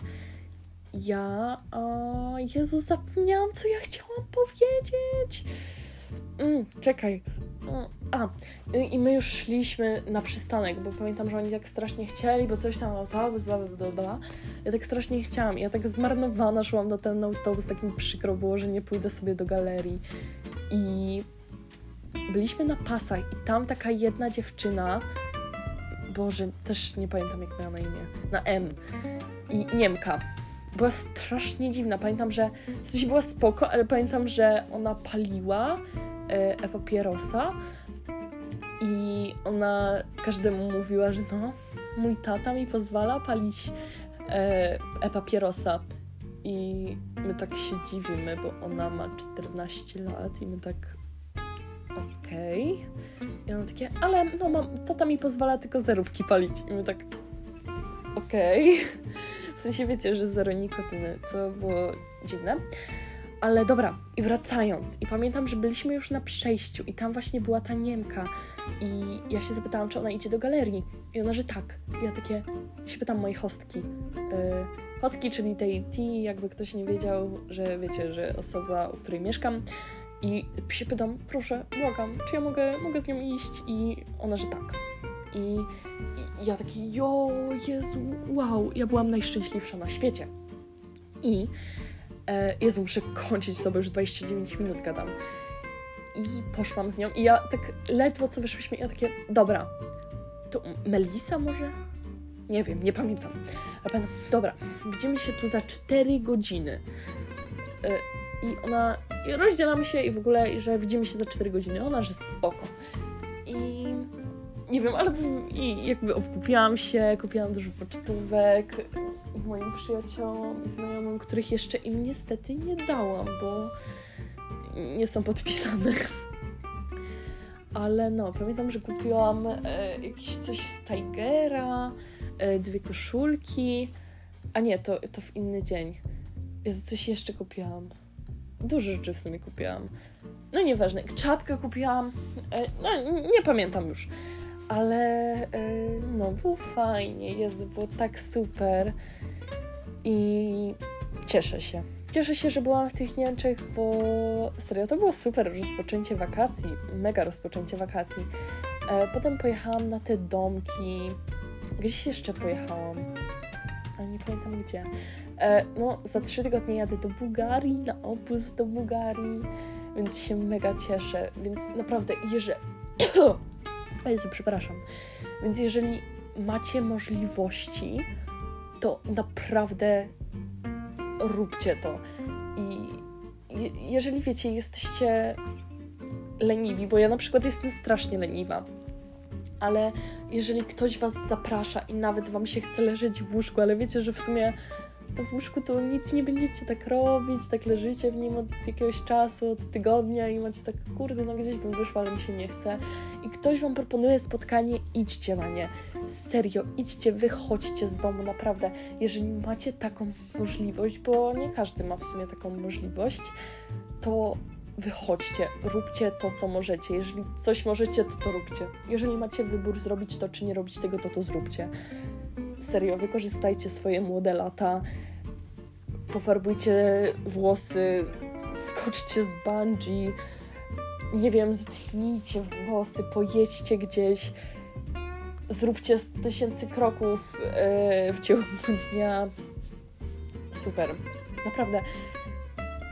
ja. 0.94 1.58
O, 1.72 2.36
Jezu, 2.56 2.80
zapomniałam, 2.82 3.50
co 3.54 3.68
ja 3.68 3.80
chciałam 3.80 4.24
powiedzieć. 4.32 5.44
Mm, 6.38 6.66
czekaj. 6.82 7.22
A, 8.12 8.30
i 8.92 9.00
my 9.00 9.14
już 9.14 9.26
szliśmy 9.26 10.02
na 10.10 10.22
przystanek, 10.22 10.80
bo 10.80 10.92
pamiętam, 10.92 11.30
że 11.30 11.38
oni 11.38 11.52
tak 11.52 11.68
strasznie 11.68 12.06
chcieli, 12.06 12.48
bo 12.48 12.58
coś 12.58 12.78
tam 12.78 12.92
autobus, 12.92 13.42
bla, 13.42 13.58
bla, 13.58 13.78
bla, 13.78 13.92
bla. 13.92 14.20
Ja 14.66 14.72
tak 14.72 14.86
strasznie 14.86 15.24
chciałam. 15.24 15.58
Ja 15.58 15.70
tak 15.70 15.88
zmarnowana 15.88 16.64
szłam 16.64 16.90
na 16.90 16.98
ten 16.98 17.24
autobus, 17.24 17.66
tak 17.66 17.84
mi 17.84 17.92
przykro 17.92 18.36
było, 18.36 18.58
że 18.58 18.68
nie 18.68 18.82
pójdę 18.82 19.10
sobie 19.10 19.36
do 19.36 19.46
galerii. 19.46 20.00
I 20.72 21.24
byliśmy 22.34 22.66
na 22.66 22.76
pasach 22.76 23.20
i 23.20 23.48
tam 23.48 23.66
taka 23.66 23.92
jedna 23.92 24.30
dziewczyna, 24.30 25.02
Boże, 26.18 26.48
też 26.64 26.96
nie 26.96 27.08
pamiętam 27.08 27.42
jak 27.42 27.60
miała 27.60 27.72
na 27.72 27.80
imię, 27.80 28.06
na 28.32 28.42
M. 28.42 28.74
I 29.50 29.66
Niemka. 29.76 30.20
Była 30.76 30.92
strasznie 30.92 31.72
dziwna. 31.72 31.98
Pamiętam, 31.98 32.32
że 32.32 32.50
w 32.84 32.90
sensie 32.90 33.08
była 33.08 33.22
spoko, 33.22 33.70
ale 33.70 33.86
pamiętam, 33.86 34.28
że 34.28 34.64
ona 34.72 34.96
paliła 34.96 35.80
e, 36.28 36.68
papierosa 36.70 37.54
i 38.82 39.36
ona 39.46 40.04
każdemu 40.26 40.72
mówiła, 40.72 41.12
że 41.12 41.22
no, 41.32 41.54
mój 41.98 42.16
tata 42.16 42.54
mi 42.54 42.68
pozwala 42.68 43.20
palić 43.20 43.72
e, 44.30 44.80
e-papierosa. 45.02 45.80
I 46.44 46.98
my 47.16 47.36
tak 47.36 47.56
się 47.56 47.76
dziwimy, 47.92 48.38
bo 48.38 48.66
ona 48.66 48.90
ma 48.90 49.10
14 49.18 50.04
lat 50.04 50.42
i 50.42 50.48
my 50.48 50.60
tak 50.60 50.97
okej. 51.98 52.86
Okay. 53.18 53.30
I 53.48 53.54
ona 53.54 53.66
takie, 53.66 53.90
ale 54.02 54.26
no 54.26 54.50
mam, 54.50 54.86
tata 54.86 55.06
mi 55.06 55.18
pozwala 55.18 55.58
tylko 55.58 55.82
zerówki 55.82 56.24
palić. 56.24 56.54
I 56.70 56.74
my 56.74 56.84
tak 56.84 56.98
okej. 58.16 58.80
Okay. 58.80 58.86
W 59.58 59.60
sensie 59.60 59.88
wiecie, 59.88 60.16
że 60.16 60.28
zero 60.28 60.52
nikotyny, 60.52 61.20
co 61.32 61.50
było 61.50 61.92
dziwne. 62.26 62.56
Ale 63.42 63.66
dobra, 63.66 63.98
i 64.18 64.22
wracając, 64.22 64.98
i 65.02 65.08
pamiętam, 65.08 65.48
że 65.48 65.56
byliśmy 65.56 65.94
już 65.94 66.12
na 66.12 66.22
przejściu 66.22 66.84
i 66.88 66.94
tam 66.94 67.14
właśnie 67.14 67.42
była 67.42 67.62
ta 67.62 67.74
Niemka 67.74 68.26
i 68.82 69.20
ja 69.30 69.42
się 69.42 69.54
zapytałam, 69.54 69.90
czy 69.90 70.00
ona 70.00 70.12
idzie 70.12 70.30
do 70.30 70.40
galerii 70.40 70.84
i 71.14 71.22
ona, 71.22 71.34
że 71.34 71.44
tak. 71.44 71.64
I 72.02 72.06
ja 72.06 72.12
takie, 72.12 72.44
się 72.86 72.98
pytam 72.98 73.18
mojej 73.18 73.36
hostki. 73.36 73.80
Yy, 73.80 75.02
hostki, 75.02 75.32
czyli 75.32 75.56
tej 75.56 75.84
T, 75.84 76.02
jakby 76.02 76.50
ktoś 76.50 76.74
nie 76.74 76.86
wiedział, 76.86 77.40
że 77.50 77.80
wiecie, 77.80 78.14
że 78.14 78.36
osoba, 78.38 78.88
u 78.88 78.98
której 78.98 79.22
mieszkam 79.22 79.62
i 80.22 80.46
się 80.70 80.86
pytam, 80.86 81.18
proszę, 81.28 81.66
błagam, 81.80 82.18
czy 82.30 82.36
ja 82.36 82.42
mogę, 82.42 82.78
mogę 82.78 83.02
z 83.02 83.08
nią 83.08 83.22
iść? 83.22 83.52
I 83.68 83.98
ona, 84.20 84.38
że 84.38 84.48
tak. 84.48 84.74
I, 85.34 85.40
i 86.42 86.46
ja 86.46 86.56
taki, 86.56 86.94
jo, 86.94 87.30
Jezu, 87.68 88.00
wow, 88.28 88.72
ja 88.76 88.88
byłam 88.88 89.10
najszczęśliwsza 89.10 89.78
na 89.78 89.90
świecie. 89.90 90.28
I 91.24 91.48
E, 92.28 92.56
Jezu, 92.62 92.82
muszę 92.82 93.02
kończyć 93.30 93.62
to, 93.62 93.72
bo 93.72 93.78
już 93.78 93.90
29 93.90 94.60
minut 94.60 94.82
gadam. 94.82 95.08
i 96.16 96.56
poszłam 96.56 96.92
z 96.92 96.98
nią 96.98 97.10
i 97.10 97.24
ja 97.24 97.38
tak 97.38 97.60
ledwo 97.90 98.28
co 98.28 98.42
wyszłyśmy 98.42 98.78
i 98.78 98.80
ja 98.82 98.88
takie, 98.88 99.10
dobra, 99.30 99.68
to 100.52 100.62
Melisa 100.86 101.40
może? 101.40 101.72
Nie 102.50 102.64
wiem, 102.64 102.84
nie 102.84 102.94
pamiętam. 102.94 103.32
A 103.84 103.90
pan, 103.90 104.08
dobra, 104.32 104.54
widzimy 104.92 105.20
się 105.20 105.34
tu 105.34 105.48
za 105.48 105.62
4 105.62 106.20
godziny. 106.20 106.82
Y, 107.86 107.90
I 108.44 108.66
ona, 108.66 108.98
i 109.28 109.32
rozdzielamy 109.32 109.86
się 109.86 110.02
i 110.02 110.12
w 110.12 110.18
ogóle, 110.18 110.60
że 110.60 110.80
widzimy 110.80 111.06
się 111.06 111.18
za 111.18 111.26
4 111.26 111.50
godziny. 111.50 111.86
Ona, 111.86 112.02
że 112.02 112.14
spoko. 112.14 112.68
I 113.46 113.56
nie 114.72 114.82
wiem, 114.82 114.96
ale 114.96 115.14
i 115.50 115.88
jakby 115.88 116.16
obkupiłam 116.16 116.78
się, 116.78 117.18
kupiłam 117.22 117.54
dużo 117.54 117.70
pocztówek 117.80 118.86
moim 119.46 119.74
przyjaciołom 119.74 120.66
i 120.66 120.70
znajomym, 120.76 121.20
których 121.20 121.52
jeszcze 121.52 121.78
im 121.78 122.04
niestety 122.04 122.56
nie 122.56 122.76
dałam, 122.76 123.26
bo 123.42 123.70
nie 124.98 125.08
są 125.08 125.24
podpisane. 125.24 125.94
Ale 127.74 128.12
no, 128.12 128.34
pamiętam, 128.34 128.72
że 128.72 128.80
kupiłam 128.80 129.48
e, 129.48 129.98
jakieś 130.02 130.36
coś 130.36 130.60
z 130.60 130.88
Tigera, 130.88 131.92
e, 132.38 132.60
dwie 132.60 132.80
koszulki. 132.80 133.90
A 134.54 134.60
nie, 134.60 134.80
to, 134.80 135.00
to 135.12 135.22
w 135.22 135.36
inny 135.36 135.64
dzień. 135.64 135.98
Jezu, 136.66 136.82
coś 136.86 137.08
jeszcze 137.08 137.34
kupiłam. 137.34 137.90
Dużo 138.62 138.92
rzeczy 138.92 139.14
w 139.14 139.20
sumie 139.20 139.40
kupiłam. 139.40 139.88
No 140.52 140.62
nieważne, 140.62 141.04
czapkę 141.04 141.58
kupiłam. 141.58 142.12
E, 142.52 142.66
no, 142.84 143.12
nie 143.22 143.42
pamiętam 143.44 143.88
już. 143.88 144.08
Ale 144.70 144.96
e, 145.34 145.48
no, 146.18 146.32
było 146.32 146.56
fajnie, 146.56 147.34
Jezu, 147.34 147.66
było 147.66 147.88
tak 147.98 148.20
super. 148.20 148.94
I 150.04 150.74
cieszę 151.26 151.62
się. 151.62 151.84
Cieszę 152.12 152.36
się, 152.36 152.50
że 152.50 152.62
byłam 152.62 152.90
w 152.90 152.94
tych 152.94 153.18
Niemczech, 153.18 153.74
bo 153.74 153.92
serio, 154.60 154.88
to 154.88 154.98
było 154.98 155.14
super 155.14 155.54
rozpoczęcie 155.60 156.16
wakacji, 156.16 156.70
mega 156.94 157.24
rozpoczęcie 157.24 157.78
wakacji. 157.78 158.26
E, 158.92 159.08
potem 159.14 159.38
pojechałam 159.38 159.90
na 159.90 160.00
te 160.00 160.18
domki. 160.18 161.10
Gdzieś 161.80 162.08
jeszcze 162.08 162.34
pojechałam, 162.34 162.96
nie 164.18 164.26
pamiętam 164.26 164.64
gdzie. 164.64 164.84
E, 165.40 165.66
no, 165.80 165.98
za 166.04 166.22
trzy 166.22 166.44
tygodnie 166.44 166.76
jadę 166.76 166.98
do 166.98 167.10
Bułgarii, 167.10 167.74
na 167.74 168.02
opus 168.04 168.54
do 168.54 168.66
Bułgarii, 168.66 169.40
więc 169.96 170.18
się 170.18 170.36
mega 170.36 170.74
cieszę. 170.88 171.32
Więc 171.44 171.60
naprawdę, 171.78 172.14
jeżeli... 172.32 172.60
Jezu, 174.06 174.28
przepraszam. 174.32 174.76
Więc 175.44 175.58
jeżeli 175.58 176.02
macie 176.38 176.82
możliwości, 176.82 177.98
to 178.80 179.00
naprawdę 179.16 180.08
róbcie 181.20 181.76
to. 181.76 182.00
I 182.58 182.78
jeżeli 183.92 184.22
wiecie, 184.22 184.52
jesteście 184.52 185.36
leniwi, 186.40 186.88
bo 186.88 186.98
ja 186.98 187.10
na 187.10 187.18
przykład 187.18 187.46
jestem 187.46 187.72
strasznie 187.72 188.18
leniwa, 188.18 188.66
ale 189.60 189.92
jeżeli 190.32 190.62
ktoś 190.62 190.98
was 190.98 191.14
zaprasza 191.30 191.80
i 191.80 191.94
nawet 191.94 192.30
wam 192.30 192.48
się 192.48 192.62
chce 192.62 192.82
leżeć 192.82 193.24
w 193.24 193.36
łóżku, 193.36 193.62
ale 193.62 193.76
wiecie, 193.76 194.02
że 194.02 194.14
w 194.14 194.20
sumie 194.20 194.54
to 195.16 195.24
w 195.24 195.34
łóżku 195.34 195.62
to 195.62 195.82
nic 195.82 196.14
nie 196.14 196.24
będziecie 196.24 196.66
tak 196.66 196.88
robić, 196.88 197.42
tak 197.52 197.66
leżycie 197.66 198.12
w 198.12 198.16
nim 198.16 198.38
od 198.38 198.46
jakiegoś 198.68 199.04
czasu, 199.04 199.52
od 199.52 199.72
tygodnia 199.72 200.30
i 200.30 200.40
macie 200.40 200.62
tak, 200.62 200.76
kurde, 200.98 201.26
no 201.26 201.36
gdzieś 201.36 201.56
bym 201.56 201.72
wyszła, 201.72 202.02
ale 202.02 202.12
mi 202.12 202.22
się 202.22 202.34
nie 202.34 202.48
chce. 202.48 202.78
I 203.26 203.30
ktoś 203.30 203.62
wam 203.62 203.74
proponuje 203.74 204.20
spotkanie, 204.20 204.80
idźcie 204.94 205.36
na 205.36 205.50
nie. 205.50 205.70
Serio, 206.08 206.64
idźcie, 206.78 207.12
wychodźcie 207.12 207.88
z 207.88 207.96
domu, 207.96 208.24
naprawdę. 208.24 208.72
Jeżeli 209.00 209.34
macie 209.34 209.74
taką 209.74 210.12
możliwość, 210.40 211.00
bo 211.00 211.34
nie 211.34 211.50
każdy 211.50 211.84
ma 211.84 211.98
w 211.98 212.04
sumie 212.04 212.28
taką 212.28 212.50
możliwość, 212.50 213.22
to 214.02 214.38
wychodźcie, 214.78 215.48
róbcie 215.64 216.12
to, 216.12 216.32
co 216.32 216.48
możecie. 216.48 216.96
Jeżeli 216.96 217.24
coś 217.38 217.66
możecie, 217.66 218.04
to 218.04 218.12
to 218.24 218.32
róbcie. 218.32 218.68
Jeżeli 218.90 219.18
macie 219.18 219.44
wybór 219.44 219.80
zrobić 219.80 220.18
to, 220.18 220.30
czy 220.30 220.46
nie 220.46 220.54
robić 220.54 220.80
tego, 220.80 221.00
to 221.00 221.10
to 221.10 221.24
zróbcie. 221.24 221.70
Serio, 222.60 222.98
wykorzystajcie 222.98 223.70
swoje 223.70 224.02
młode 224.02 224.34
lata, 224.34 224.82
pofarbujcie 226.14 226.74
włosy, 227.26 228.06
skoczcie 228.70 229.26
z 229.26 229.30
bungee, 229.46 230.12
nie 231.14 231.32
wiem, 231.32 231.58
zetnijcie 231.58 232.44
włosy, 232.70 233.04
pojedźcie 233.14 233.78
gdzieś, 233.78 234.34
zróbcie 235.50 236.00
100 236.00 236.24
tysięcy 236.24 236.68
kroków 236.68 237.38
yy, 238.08 238.14
w 238.14 238.20
ciągu 238.20 238.46
dnia. 238.92 239.28
Super. 240.64 240.90
Naprawdę. 241.46 241.82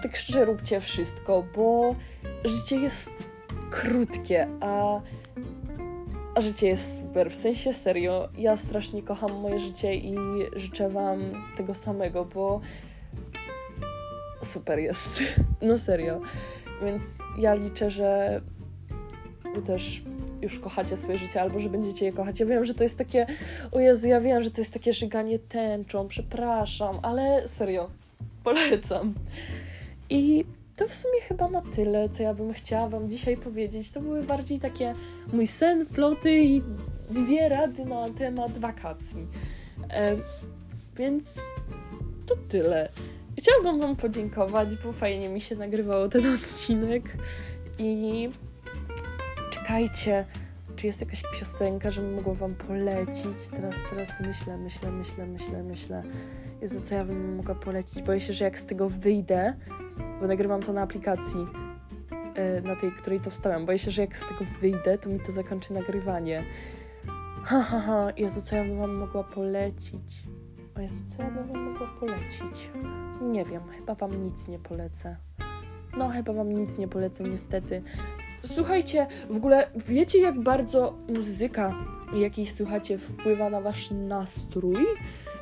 Tak 0.05 0.17
szczerze 0.17 0.45
róbcie 0.45 0.81
wszystko, 0.81 1.43
bo 1.55 1.95
życie 2.43 2.75
jest 2.75 3.09
krótkie, 3.71 4.47
a, 4.61 5.01
a 6.35 6.41
życie 6.41 6.67
jest 6.67 6.97
super. 6.97 7.31
W 7.31 7.41
sensie 7.41 7.73
serio, 7.73 8.29
ja 8.37 8.57
strasznie 8.57 9.03
kocham 9.03 9.39
moje 9.39 9.59
życie 9.59 9.95
i 9.95 10.15
życzę 10.55 10.89
Wam 10.89 11.19
tego 11.57 11.73
samego, 11.73 12.25
bo 12.25 12.61
super 14.43 14.79
jest. 14.79 15.23
No 15.61 15.77
serio. 15.77 16.21
Więc 16.83 17.03
ja 17.37 17.53
liczę, 17.53 17.91
że 17.91 18.41
Wy 19.55 19.61
też 19.61 20.01
już 20.41 20.59
kochacie 20.59 20.97
swoje 20.97 21.17
życie, 21.17 21.41
albo 21.41 21.59
że 21.59 21.69
będziecie 21.69 22.05
je 22.05 22.13
kochać. 22.13 22.39
Ja 22.39 22.45
wiem, 22.45 22.65
że 22.65 22.73
to 22.73 22.83
jest 22.83 22.97
takie, 22.97 23.25
o 23.71 23.79
Jezu, 23.79 24.07
ja 24.07 24.21
wiem, 24.21 24.43
że 24.43 24.51
to 24.51 24.61
jest 24.61 24.73
takie 24.73 24.93
żyganie 24.93 25.39
tęczą, 25.39 26.07
przepraszam, 26.07 26.99
ale 27.03 27.47
serio, 27.47 27.89
polecam. 28.43 29.13
I 30.09 30.45
to 30.75 30.87
w 30.87 30.95
sumie 30.95 31.21
chyba 31.21 31.49
na 31.49 31.61
tyle, 31.61 32.09
co 32.09 32.23
ja 32.23 32.33
bym 32.33 32.53
chciała 32.53 32.89
Wam 32.89 33.09
dzisiaj 33.09 33.37
powiedzieć. 33.37 33.91
To 33.91 34.01
były 34.01 34.23
bardziej 34.23 34.59
takie 34.59 34.93
mój 35.33 35.47
sen, 35.47 35.85
ploty 35.85 36.43
i 36.43 36.61
dwie 37.09 37.49
rady 37.49 37.85
na 37.85 38.09
temat 38.09 38.57
wakacji. 38.57 39.27
E, 39.89 40.15
więc 40.97 41.39
to 42.25 42.35
tyle. 42.49 42.89
Chciałabym 43.37 43.79
Wam 43.79 43.95
podziękować, 43.95 44.75
bo 44.75 44.93
fajnie 44.93 45.29
mi 45.29 45.41
się 45.41 45.55
nagrywało 45.55 46.09
ten 46.09 46.33
odcinek 46.33 47.17
i 47.79 48.29
czekajcie, 49.51 50.25
czy 50.75 50.87
jest 50.87 51.01
jakaś 51.01 51.23
piosenka, 51.39 51.91
żebym 51.91 52.13
mogła 52.13 52.33
Wam 52.33 52.55
polecić? 52.55 53.47
Teraz, 53.51 53.75
teraz 53.89 54.09
myślę, 54.19 54.57
myślę, 54.57 54.91
myślę, 54.91 55.25
myślę, 55.25 55.63
myślę. 55.63 56.03
Jezu, 56.65 56.81
co 56.81 56.95
ja 56.95 57.05
bym 57.05 57.35
mogła 57.35 57.55
polecić? 57.55 58.01
Boję 58.01 58.19
się, 58.19 58.33
że 58.33 58.45
jak 58.45 58.59
z 58.59 58.65
tego 58.65 58.89
wyjdę, 58.89 59.53
bo 60.21 60.27
nagrywam 60.27 60.61
to 60.61 60.73
na 60.73 60.81
aplikacji, 60.81 61.45
e, 62.35 62.61
na 62.61 62.75
tej, 62.75 62.91
której 62.91 63.19
to 63.19 63.29
wstawiam. 63.29 63.65
Boję 63.65 63.79
się, 63.79 63.91
że 63.91 64.01
jak 64.01 64.17
z 64.17 64.19
tego 64.19 64.45
wyjdę, 64.61 64.97
to 64.97 65.09
mi 65.09 65.19
to 65.19 65.31
zakończy 65.31 65.73
nagrywanie. 65.73 66.43
Ha, 67.43 67.61
ha, 67.61 67.79
ha. 67.79 68.07
Jezu, 68.17 68.41
co 68.41 68.55
ja 68.55 68.63
bym 68.63 68.77
Wam 68.77 68.95
mogła 68.95 69.23
polecić? 69.23 70.23
O 70.77 70.81
Jezu, 70.81 70.97
co 71.07 71.23
ja 71.23 71.31
bym 71.31 71.47
Wam 71.47 71.71
mogła 71.71 71.87
polecić? 71.99 72.69
Nie 73.21 73.45
wiem, 73.45 73.61
chyba 73.77 73.95
Wam 73.95 74.23
nic 74.23 74.47
nie 74.47 74.59
polecę. 74.59 75.17
No, 75.97 76.09
chyba 76.09 76.33
Wam 76.33 76.53
nic 76.53 76.77
nie 76.77 76.87
polecę, 76.87 77.23
niestety. 77.23 77.81
Słuchajcie, 78.43 79.07
w 79.29 79.35
ogóle 79.35 79.67
wiecie, 79.75 80.19
jak 80.19 80.39
bardzo 80.39 80.93
muzyka, 81.17 81.75
jakiej 82.15 82.47
słuchacie, 82.47 82.97
wpływa 82.97 83.49
na 83.49 83.61
Wasz 83.61 83.91
nastrój? 83.91 84.85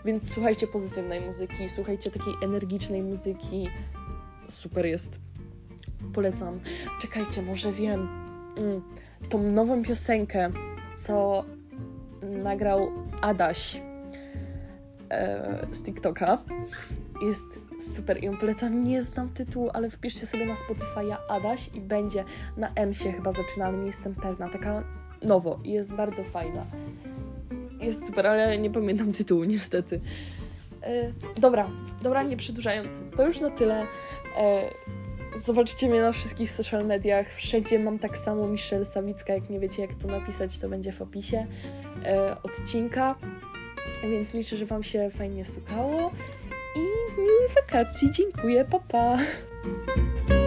Więc 0.06 0.34
słuchajcie 0.34 0.68
pozytywnej 0.68 1.22
muzyki, 1.22 1.70
słuchajcie 1.70 2.12
takiej 2.12 2.34
energicznej 2.42 3.04
muzyki. 3.04 3.70
Super 4.50 4.86
jest. 4.86 5.20
Polecam. 6.14 6.60
Czekajcie, 7.02 7.42
może 7.42 7.72
wiem. 7.72 8.08
Mm, 8.58 8.82
tą 9.30 9.44
nową 9.44 9.84
piosenkę, 9.84 10.50
co 11.00 11.46
nagrał 12.22 12.92
Adaś 13.22 13.82
e, 15.10 15.68
z 15.72 15.84
TikToka. 15.84 16.38
Jest 17.22 17.44
super 17.96 18.24
i 18.24 18.26
ją 18.26 18.38
polecam. 18.38 18.84
Nie 18.84 19.04
znam 19.04 19.30
tytułu, 19.30 19.70
ale 19.74 19.90
wpiszcie 19.90 20.28
sobie 20.28 20.46
na 20.46 20.54
Spotify'a 20.54 21.16
Adaś 21.30 21.70
i 21.74 21.82
będzie 21.82 22.24
na 22.58 22.72
M 22.76 22.94
się 22.94 23.12
chyba 23.12 23.32
zaczynamy, 23.32 23.78
nie 23.78 23.88
jestem 23.88 24.16
pewna. 24.16 24.50
Taka 24.50 24.84
nowo 25.22 25.60
i 25.64 25.72
jest 25.72 25.94
bardzo 25.94 26.24
fajna. 26.24 26.66
Jest 27.86 28.06
super, 28.06 28.28
ale 28.28 28.58
nie 28.58 28.70
pamiętam 28.70 29.14
tytułu 29.14 29.44
niestety. 29.44 30.00
E, 30.84 31.12
dobra, 31.38 31.70
dobra, 32.02 32.24
nie 32.24 32.38
przedłużając, 32.38 33.04
to 33.18 33.28
już 33.28 33.40
na 33.40 33.50
tyle. 33.50 33.86
E, 34.38 34.70
zobaczycie 35.46 35.90
mnie 35.90 36.02
na 36.02 36.12
wszystkich 36.12 36.52
social 36.52 36.86
mediach. 36.86 37.34
Wszędzie 37.36 37.80
mam 37.80 38.00
tak 38.00 38.18
samo 38.18 38.48
Michelle 38.48 38.86
Sawicka. 38.86 39.34
Jak 39.34 39.50
nie 39.50 39.60
wiecie, 39.60 39.82
jak 39.82 39.94
to 39.94 40.08
napisać, 40.08 40.58
to 40.58 40.70
będzie 40.70 40.92
w 40.92 41.02
opisie 41.02 41.48
e, 42.06 42.36
odcinka. 42.44 43.16
Więc 44.04 44.34
liczę, 44.34 44.58
że 44.58 44.66
Wam 44.66 44.84
się 44.84 45.10
fajnie 45.18 45.46
słuchało. 45.46 46.12
I 46.76 46.80
miłych 47.22 47.54
wakacji. 47.56 48.12
Dziękuję, 48.12 48.66
papa. 48.66 49.18
Pa. 50.28 50.43